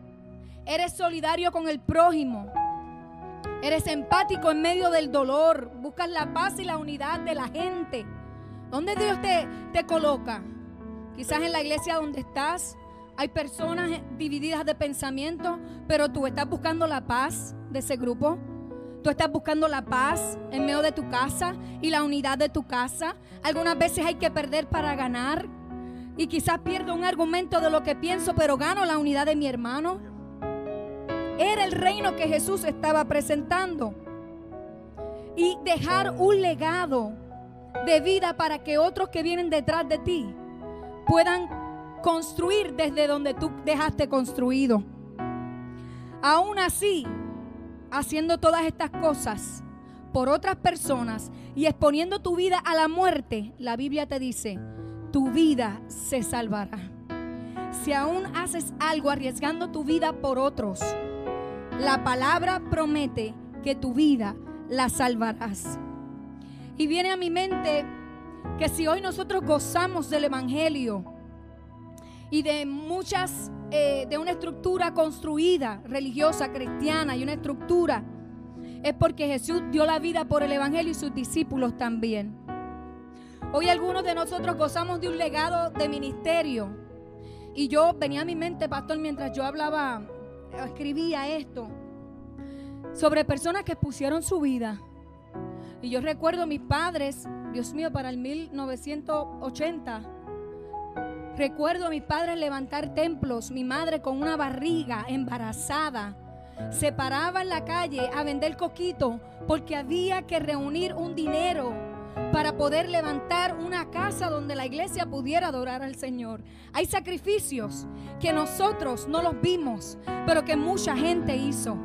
eres 0.66 0.92
solidario 0.92 1.50
con 1.50 1.68
el 1.68 1.80
prójimo, 1.80 2.52
eres 3.62 3.86
empático 3.86 4.50
en 4.50 4.60
medio 4.60 4.90
del 4.90 5.10
dolor, 5.10 5.70
buscas 5.76 6.10
la 6.10 6.34
paz 6.34 6.58
y 6.58 6.64
la 6.64 6.76
unidad 6.76 7.20
de 7.20 7.34
la 7.34 7.48
gente. 7.48 8.04
¿Dónde 8.70 8.96
Dios 8.96 9.20
te, 9.22 9.46
te 9.72 9.86
coloca? 9.86 10.42
Quizás 11.16 11.40
en 11.42 11.52
la 11.52 11.62
iglesia 11.62 11.96
donde 11.96 12.20
estás, 12.20 12.76
hay 13.16 13.28
personas 13.28 13.90
divididas 14.16 14.64
de 14.64 14.74
pensamiento, 14.74 15.58
pero 15.86 16.10
tú 16.10 16.26
estás 16.26 16.48
buscando 16.48 16.86
la 16.86 17.06
paz 17.06 17.54
de 17.70 17.80
ese 17.80 17.96
grupo. 17.96 18.38
Tú 19.02 19.10
estás 19.10 19.30
buscando 19.30 19.68
la 19.68 19.84
paz 19.84 20.38
en 20.50 20.64
medio 20.64 20.80
de 20.80 20.92
tu 20.92 21.08
casa 21.08 21.54
y 21.80 21.90
la 21.90 22.02
unidad 22.04 22.38
de 22.38 22.48
tu 22.48 22.66
casa. 22.66 23.16
Algunas 23.42 23.76
veces 23.76 24.06
hay 24.06 24.14
que 24.14 24.30
perder 24.30 24.68
para 24.68 24.94
ganar. 24.94 25.46
Y 26.16 26.26
quizás 26.26 26.60
pierdo 26.60 26.94
un 26.94 27.04
argumento 27.04 27.60
de 27.60 27.70
lo 27.70 27.82
que 27.82 27.96
pienso, 27.96 28.34
pero 28.34 28.56
gano 28.56 28.84
la 28.84 28.98
unidad 28.98 29.26
de 29.26 29.36
mi 29.36 29.46
hermano. 29.46 29.98
Era 31.38 31.64
el 31.64 31.72
reino 31.72 32.14
que 32.16 32.28
Jesús 32.28 32.64
estaba 32.64 33.04
presentando. 33.06 33.94
Y 35.36 35.58
dejar 35.64 36.14
un 36.18 36.40
legado 36.40 37.12
de 37.86 38.00
vida 38.00 38.36
para 38.36 38.58
que 38.62 38.78
otros 38.78 39.08
que 39.08 39.22
vienen 39.22 39.50
detrás 39.50 39.88
de 39.88 39.98
ti 39.98 40.34
puedan 41.06 41.61
construir 42.02 42.74
desde 42.74 43.06
donde 43.06 43.34
tú 43.34 43.50
dejaste 43.64 44.08
construido. 44.08 44.82
Aún 46.20 46.58
así, 46.58 47.06
haciendo 47.90 48.38
todas 48.38 48.64
estas 48.64 48.90
cosas 48.90 49.62
por 50.12 50.28
otras 50.28 50.56
personas 50.56 51.30
y 51.54 51.66
exponiendo 51.66 52.20
tu 52.20 52.36
vida 52.36 52.58
a 52.58 52.74
la 52.74 52.88
muerte, 52.88 53.54
la 53.58 53.76
Biblia 53.76 54.06
te 54.06 54.18
dice, 54.18 54.58
tu 55.10 55.30
vida 55.30 55.80
se 55.86 56.22
salvará. 56.22 56.78
Si 57.82 57.92
aún 57.92 58.26
haces 58.36 58.72
algo 58.80 59.10
arriesgando 59.10 59.70
tu 59.70 59.84
vida 59.84 60.12
por 60.12 60.38
otros, 60.38 60.80
la 61.80 62.04
palabra 62.04 62.60
promete 62.70 63.34
que 63.62 63.74
tu 63.74 63.94
vida 63.94 64.36
la 64.68 64.88
salvarás. 64.88 65.78
Y 66.76 66.86
viene 66.86 67.10
a 67.10 67.16
mi 67.16 67.30
mente 67.30 67.84
que 68.58 68.68
si 68.68 68.86
hoy 68.86 69.00
nosotros 69.00 69.42
gozamos 69.44 70.10
del 70.10 70.24
Evangelio, 70.24 71.11
y 72.32 72.42
de 72.42 72.64
muchas, 72.64 73.52
eh, 73.70 74.06
de 74.08 74.16
una 74.16 74.30
estructura 74.30 74.94
construida, 74.94 75.82
religiosa, 75.84 76.50
cristiana 76.50 77.14
y 77.14 77.22
una 77.22 77.34
estructura, 77.34 78.02
es 78.82 78.94
porque 78.94 79.26
Jesús 79.26 79.62
dio 79.70 79.84
la 79.84 79.98
vida 79.98 80.24
por 80.24 80.42
el 80.42 80.50
Evangelio 80.50 80.92
y 80.92 80.94
sus 80.94 81.14
discípulos 81.14 81.76
también. 81.76 82.34
Hoy 83.52 83.68
algunos 83.68 84.02
de 84.02 84.14
nosotros 84.14 84.56
gozamos 84.56 84.98
de 85.02 85.08
un 85.08 85.18
legado 85.18 85.72
de 85.72 85.90
ministerio. 85.90 86.74
Y 87.54 87.68
yo 87.68 87.92
venía 87.98 88.22
a 88.22 88.24
mi 88.24 88.34
mente, 88.34 88.66
pastor, 88.66 88.96
mientras 88.96 89.36
yo 89.36 89.44
hablaba, 89.44 90.08
escribía 90.64 91.28
esto, 91.28 91.68
sobre 92.94 93.26
personas 93.26 93.62
que 93.62 93.76
pusieron 93.76 94.22
su 94.22 94.40
vida. 94.40 94.80
Y 95.82 95.90
yo 95.90 96.00
recuerdo 96.00 96.46
mis 96.46 96.62
padres, 96.62 97.28
Dios 97.52 97.74
mío, 97.74 97.92
para 97.92 98.08
el 98.08 98.16
1980 98.16 100.21
Recuerdo 101.36 101.86
a 101.86 101.90
mis 101.90 102.02
padres 102.02 102.36
levantar 102.36 102.92
templos, 102.92 103.50
mi 103.50 103.64
madre 103.64 104.02
con 104.02 104.20
una 104.20 104.36
barriga 104.36 105.06
embarazada. 105.08 106.14
Se 106.70 106.92
paraba 106.92 107.40
en 107.40 107.48
la 107.48 107.64
calle 107.64 108.10
a 108.14 108.22
vender 108.22 108.58
coquito 108.58 109.18
porque 109.48 109.74
había 109.74 110.22
que 110.26 110.38
reunir 110.40 110.92
un 110.92 111.14
dinero 111.14 111.72
para 112.32 112.58
poder 112.58 112.90
levantar 112.90 113.56
una 113.56 113.90
casa 113.90 114.28
donde 114.28 114.54
la 114.54 114.66
iglesia 114.66 115.06
pudiera 115.06 115.48
adorar 115.48 115.82
al 115.82 115.94
Señor. 115.94 116.44
Hay 116.74 116.84
sacrificios 116.84 117.86
que 118.20 118.34
nosotros 118.34 119.08
no 119.08 119.22
los 119.22 119.40
vimos, 119.40 119.96
pero 120.26 120.44
que 120.44 120.56
mucha 120.56 120.94
gente 120.94 121.34
hizo. 121.34 121.78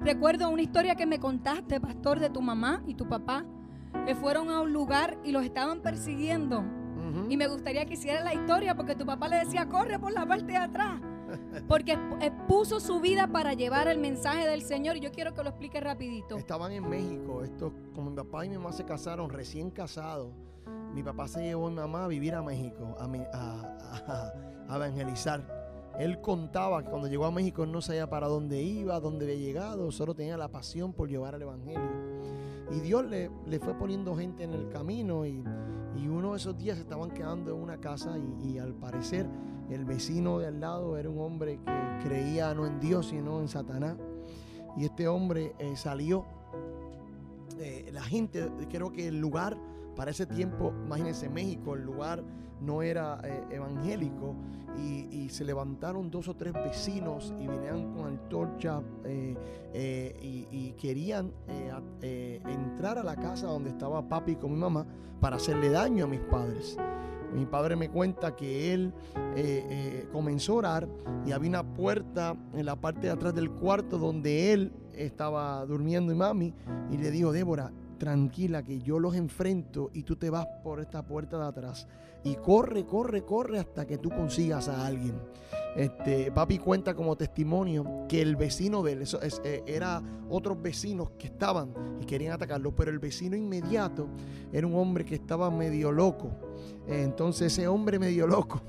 Recuerdo 0.00 0.50
una 0.50 0.62
historia 0.62 0.96
que 0.96 1.06
me 1.06 1.20
contaste, 1.20 1.80
pastor, 1.80 2.18
de 2.18 2.30
tu 2.30 2.42
mamá 2.42 2.82
y 2.84 2.94
tu 2.94 3.08
papá, 3.08 3.44
que 4.06 4.16
fueron 4.16 4.50
a 4.50 4.60
un 4.60 4.72
lugar 4.72 5.18
y 5.22 5.30
los 5.30 5.44
estaban 5.44 5.82
persiguiendo 5.82 6.64
y 7.28 7.36
me 7.36 7.46
gustaría 7.48 7.84
que 7.86 7.94
hiciera 7.94 8.22
la 8.22 8.34
historia 8.34 8.74
porque 8.74 8.94
tu 8.94 9.06
papá 9.06 9.28
le 9.28 9.36
decía, 9.36 9.68
corre 9.68 9.98
por 9.98 10.12
la 10.12 10.26
parte 10.26 10.46
de 10.46 10.56
atrás. 10.56 11.00
Porque 11.68 11.96
puso 12.48 12.80
su 12.80 12.98
vida 12.98 13.28
para 13.28 13.54
llevar 13.54 13.86
el 13.86 13.98
mensaje 13.98 14.48
del 14.48 14.62
Señor 14.62 14.96
y 14.96 15.00
yo 15.00 15.12
quiero 15.12 15.32
que 15.32 15.44
lo 15.44 15.50
explique 15.50 15.80
rapidito. 15.80 16.36
Estaban 16.36 16.72
en 16.72 16.88
México, 16.88 17.44
esto, 17.44 17.72
como 17.94 18.10
mi 18.10 18.16
papá 18.16 18.44
y 18.44 18.48
mi 18.48 18.56
mamá 18.56 18.72
se 18.72 18.84
casaron 18.84 19.30
recién 19.30 19.70
casados, 19.70 20.32
mi 20.92 21.04
papá 21.04 21.28
se 21.28 21.40
llevó 21.42 21.68
a 21.68 21.70
mi 21.70 21.76
mamá 21.76 22.06
a 22.06 22.08
vivir 22.08 22.34
a 22.34 22.42
México, 22.42 22.96
a, 22.98 24.32
a 24.68 24.76
evangelizar. 24.76 25.60
Él 25.98 26.20
contaba 26.20 26.82
que 26.82 26.90
cuando 26.90 27.08
llegó 27.08 27.26
a 27.26 27.30
México 27.30 27.66
no 27.66 27.82
sabía 27.82 28.08
para 28.08 28.26
dónde 28.26 28.62
iba, 28.62 28.98
dónde 29.00 29.26
había 29.26 29.38
llegado, 29.38 29.92
solo 29.92 30.14
tenía 30.14 30.36
la 30.36 30.48
pasión 30.48 30.92
por 30.92 31.08
llevar 31.08 31.34
el 31.34 31.42
Evangelio. 31.42 32.49
Y 32.70 32.80
Dios 32.80 33.04
le, 33.06 33.30
le 33.46 33.58
fue 33.58 33.74
poniendo 33.74 34.16
gente 34.16 34.44
en 34.44 34.52
el 34.52 34.68
camino 34.68 35.26
y, 35.26 35.42
y, 35.96 36.08
uno 36.08 36.32
de 36.32 36.36
esos 36.36 36.56
días 36.56 36.76
se 36.76 36.82
estaban 36.82 37.10
quedando 37.10 37.54
en 37.54 37.60
una 37.60 37.78
casa 37.78 38.16
y, 38.42 38.58
al 38.58 38.74
parecer 38.74 39.26
el 39.70 39.84
vecino 39.84 40.38
de 40.38 40.46
al 40.46 40.60
lado 40.60 40.96
era 40.96 41.08
un 41.08 41.20
hombre 41.20 41.58
que 41.64 42.08
creía 42.08 42.52
no 42.54 42.66
en 42.66 42.80
Dios 42.80 43.08
sino 43.08 43.40
en 43.40 43.48
Satanás. 43.48 43.96
Y 44.76 44.84
este 44.84 45.08
hombre 45.08 45.54
eh, 45.58 45.76
salió. 45.76 46.24
Eh, 47.58 47.90
la 47.92 48.02
gente, 48.02 48.48
creo 48.70 48.92
que 48.92 49.08
el 49.08 49.20
lugar 49.20 49.56
para 50.00 50.12
ese 50.12 50.24
tiempo, 50.24 50.72
imagínense 50.86 51.28
México, 51.28 51.74
el 51.74 51.82
lugar 51.82 52.24
no 52.62 52.80
era 52.80 53.20
eh, 53.22 53.44
evangélico 53.50 54.34
y, 54.78 55.28
se 55.28 55.44
levantaron 55.44 56.10
dos 56.10 56.26
o 56.28 56.34
tres 56.34 56.54
vecinos 56.54 57.34
y 57.38 57.46
venían 57.46 57.92
con 57.92 58.06
antorcha 58.06 58.80
eh, 59.04 59.36
eh, 59.74 60.46
y, 60.50 60.72
querían 60.72 61.34
entrar 62.00 62.98
a 62.98 63.04
la 63.04 63.14
casa 63.14 63.48
donde 63.48 63.68
estaba 63.68 64.08
papi 64.08 64.36
con 64.36 64.52
mi 64.52 64.58
mamá 64.58 64.86
para 65.20 65.36
hacerle 65.36 65.68
daño 65.68 66.06
a 66.06 66.08
mis 66.08 66.20
padres. 66.20 66.78
Mi 67.32 67.46
padre 67.46 67.76
me 67.76 67.88
cuenta 67.88 68.34
que 68.34 68.74
él 68.74 68.92
eh, 69.36 69.64
eh, 69.70 70.08
comenzó 70.12 70.54
a 70.54 70.56
orar 70.56 70.88
y 71.24 71.32
había 71.32 71.48
una 71.48 71.62
puerta 71.62 72.36
en 72.54 72.66
la 72.66 72.76
parte 72.76 73.06
de 73.06 73.10
atrás 73.12 73.34
del 73.34 73.50
cuarto 73.50 73.98
donde 73.98 74.52
él 74.52 74.72
estaba 74.94 75.64
durmiendo 75.64 76.12
y 76.12 76.16
mami 76.16 76.54
y 76.90 76.96
le 76.96 77.10
dijo, 77.10 77.32
Débora, 77.32 77.72
tranquila 78.00 78.64
que 78.64 78.80
yo 78.80 78.98
los 78.98 79.14
enfrento 79.14 79.90
y 79.92 80.02
tú 80.02 80.16
te 80.16 80.30
vas 80.30 80.46
por 80.64 80.80
esta 80.80 81.06
puerta 81.06 81.38
de 81.38 81.46
atrás 81.46 81.86
y 82.24 82.34
corre, 82.36 82.86
corre, 82.86 83.24
corre 83.24 83.58
hasta 83.58 83.86
que 83.86 83.98
tú 83.98 84.08
consigas 84.08 84.68
a 84.68 84.86
alguien. 84.86 85.14
Este, 85.76 86.32
papi 86.32 86.58
cuenta 86.58 86.94
como 86.94 87.14
testimonio 87.14 88.06
que 88.08 88.22
el 88.22 88.36
vecino 88.36 88.82
de 88.82 88.92
él, 88.92 89.02
eso 89.02 89.20
es, 89.22 89.40
eh, 89.44 89.62
era 89.66 90.02
otros 90.28 90.60
vecinos 90.60 91.10
que 91.18 91.28
estaban 91.28 91.72
y 92.00 92.06
querían 92.06 92.32
atacarlo, 92.32 92.74
pero 92.74 92.90
el 92.90 92.98
vecino 92.98 93.36
inmediato 93.36 94.08
era 94.50 94.66
un 94.66 94.74
hombre 94.74 95.04
que 95.04 95.14
estaba 95.14 95.50
medio 95.50 95.92
loco. 95.92 96.30
Entonces 96.88 97.52
ese 97.52 97.68
hombre 97.68 97.98
medio 97.98 98.26
loco 98.26 98.62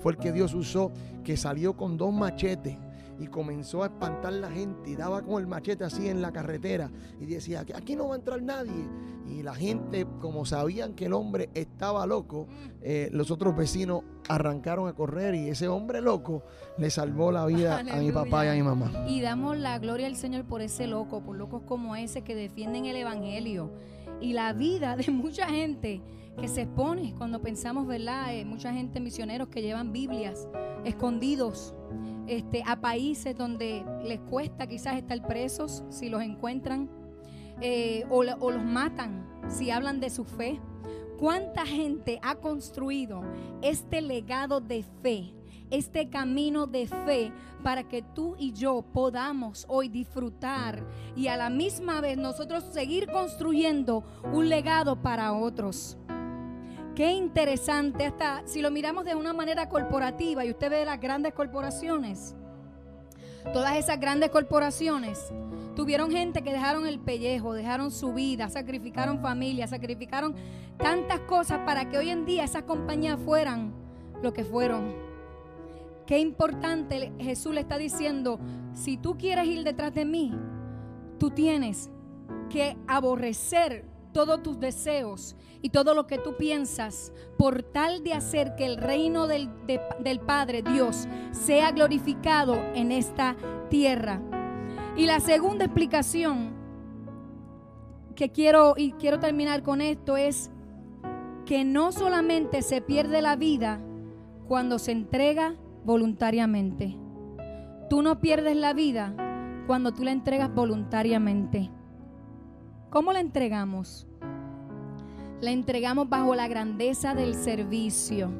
fue 0.00 0.12
el 0.12 0.18
que 0.18 0.32
Dios 0.32 0.54
usó, 0.54 0.90
que 1.22 1.36
salió 1.36 1.76
con 1.76 1.98
dos 1.98 2.12
machetes 2.12 2.76
y 3.18 3.26
comenzó 3.26 3.82
a 3.82 3.86
espantar 3.86 4.32
la 4.32 4.50
gente 4.50 4.90
y 4.90 4.96
daba 4.96 5.22
con 5.22 5.40
el 5.40 5.46
machete 5.46 5.84
así 5.84 6.08
en 6.08 6.22
la 6.22 6.32
carretera 6.32 6.90
y 7.20 7.26
decía 7.26 7.64
que 7.64 7.74
aquí 7.74 7.96
no 7.96 8.08
va 8.08 8.14
a 8.14 8.18
entrar 8.18 8.42
nadie. 8.42 8.88
Y 9.26 9.42
la 9.42 9.54
gente, 9.54 10.06
como 10.20 10.46
sabían 10.46 10.94
que 10.94 11.06
el 11.06 11.12
hombre 11.12 11.50
estaba 11.52 12.06
loco, 12.06 12.46
eh, 12.80 13.10
los 13.12 13.30
otros 13.30 13.54
vecinos 13.54 14.02
arrancaron 14.26 14.88
a 14.88 14.94
correr 14.94 15.34
y 15.34 15.48
ese 15.48 15.68
hombre 15.68 16.00
loco 16.00 16.42
le 16.78 16.88
salvó 16.90 17.30
la 17.30 17.44
vida 17.44 17.78
a 17.78 17.96
mi 17.96 18.10
papá 18.10 18.46
y 18.46 18.48
a 18.48 18.52
mi 18.52 18.62
mamá. 18.62 18.90
Y 19.06 19.20
damos 19.20 19.58
la 19.58 19.78
gloria 19.78 20.06
al 20.06 20.16
Señor 20.16 20.44
por 20.44 20.62
ese 20.62 20.86
loco, 20.86 21.22
por 21.22 21.36
locos 21.36 21.62
como 21.66 21.94
ese 21.94 22.22
que 22.22 22.34
defienden 22.34 22.86
el 22.86 22.96
Evangelio 22.96 23.70
y 24.20 24.32
la 24.32 24.52
vida 24.54 24.96
de 24.96 25.10
mucha 25.10 25.46
gente 25.46 26.00
que 26.40 26.48
se 26.48 26.62
expone 26.62 27.14
cuando 27.18 27.42
pensamos, 27.42 27.86
¿verdad? 27.86 28.34
Eh, 28.34 28.44
mucha 28.44 28.72
gente, 28.72 29.00
misioneros 29.00 29.48
que 29.48 29.60
llevan 29.60 29.92
Biblias 29.92 30.48
escondidos 30.84 31.74
este, 32.28 32.62
a 32.66 32.80
países 32.80 33.36
donde 33.36 33.84
les 34.04 34.20
cuesta 34.20 34.66
quizás 34.66 34.96
estar 34.96 35.26
presos 35.26 35.82
si 35.88 36.08
los 36.08 36.22
encuentran 36.22 36.88
eh, 37.60 38.04
o, 38.10 38.18
o 38.18 38.50
los 38.50 38.64
matan 38.64 39.26
si 39.48 39.70
hablan 39.70 40.00
de 40.00 40.10
su 40.10 40.24
fe. 40.24 40.60
¿Cuánta 41.18 41.66
gente 41.66 42.20
ha 42.22 42.36
construido 42.36 43.22
este 43.60 44.00
legado 44.00 44.60
de 44.60 44.84
fe? 45.02 45.34
este 45.70 46.08
camino 46.08 46.66
de 46.66 46.86
fe 46.86 47.32
para 47.62 47.88
que 47.88 48.02
tú 48.02 48.36
y 48.38 48.52
yo 48.52 48.82
podamos 48.82 49.66
hoy 49.68 49.88
disfrutar 49.88 50.84
y 51.16 51.28
a 51.28 51.36
la 51.36 51.50
misma 51.50 52.00
vez 52.00 52.16
nosotros 52.16 52.64
seguir 52.72 53.06
construyendo 53.10 54.04
un 54.32 54.48
legado 54.48 55.00
para 55.02 55.32
otros. 55.32 55.98
Qué 56.98 57.12
interesante, 57.12 58.06
hasta 58.06 58.42
si 58.44 58.60
lo 58.60 58.72
miramos 58.72 59.04
de 59.04 59.14
una 59.14 59.32
manera 59.32 59.68
corporativa 59.68 60.44
y 60.44 60.50
usted 60.50 60.68
ve 60.68 60.84
las 60.84 61.00
grandes 61.00 61.32
corporaciones, 61.32 62.34
todas 63.52 63.76
esas 63.76 64.00
grandes 64.00 64.30
corporaciones 64.30 65.32
tuvieron 65.76 66.10
gente 66.10 66.42
que 66.42 66.52
dejaron 66.52 66.88
el 66.88 66.98
pellejo, 66.98 67.54
dejaron 67.54 67.92
su 67.92 68.14
vida, 68.14 68.48
sacrificaron 68.48 69.20
familia, 69.20 69.68
sacrificaron 69.68 70.34
tantas 70.76 71.20
cosas 71.20 71.60
para 71.64 71.88
que 71.88 71.98
hoy 71.98 72.10
en 72.10 72.26
día 72.26 72.42
esas 72.42 72.64
compañías 72.64 73.16
fueran 73.24 73.72
lo 74.20 74.32
que 74.32 74.42
fueron. 74.42 74.92
Qué 76.04 76.18
importante 76.18 77.12
Jesús 77.20 77.54
le 77.54 77.60
está 77.60 77.78
diciendo, 77.78 78.40
si 78.74 78.96
tú 78.96 79.16
quieres 79.16 79.46
ir 79.46 79.62
detrás 79.62 79.94
de 79.94 80.04
mí, 80.04 80.34
tú 81.20 81.30
tienes 81.30 81.90
que 82.50 82.76
aborrecer 82.88 83.84
todos 84.12 84.42
tus 84.42 84.58
deseos 84.58 85.36
y 85.62 85.70
todo 85.70 85.94
lo 85.94 86.06
que 86.06 86.18
tú 86.18 86.36
piensas 86.36 87.12
por 87.36 87.62
tal 87.62 88.02
de 88.02 88.14
hacer 88.14 88.54
que 88.56 88.66
el 88.66 88.76
reino 88.76 89.26
del, 89.26 89.50
del 90.00 90.20
Padre 90.20 90.62
Dios 90.62 91.06
sea 91.32 91.72
glorificado 91.72 92.54
en 92.74 92.92
esta 92.92 93.36
tierra. 93.68 94.20
Y 94.96 95.06
la 95.06 95.20
segunda 95.20 95.64
explicación 95.64 96.52
que 98.14 98.30
quiero 98.30 98.74
y 98.76 98.92
quiero 98.92 99.20
terminar 99.20 99.62
con 99.62 99.80
esto 99.80 100.16
es 100.16 100.50
que 101.46 101.64
no 101.64 101.92
solamente 101.92 102.62
se 102.62 102.80
pierde 102.80 103.22
la 103.22 103.36
vida 103.36 103.80
cuando 104.48 104.78
se 104.78 104.92
entrega 104.92 105.54
voluntariamente. 105.84 106.96
Tú 107.88 108.02
no 108.02 108.20
pierdes 108.20 108.56
la 108.56 108.74
vida 108.74 109.14
cuando 109.66 109.92
tú 109.92 110.04
la 110.04 110.10
entregas 110.10 110.52
voluntariamente. 110.52 111.70
¿Cómo 112.90 113.12
la 113.12 113.20
entregamos? 113.20 114.06
La 115.42 115.50
entregamos 115.50 116.08
bajo 116.08 116.34
la 116.34 116.48
grandeza 116.48 117.14
del 117.14 117.34
servicio. 117.34 118.30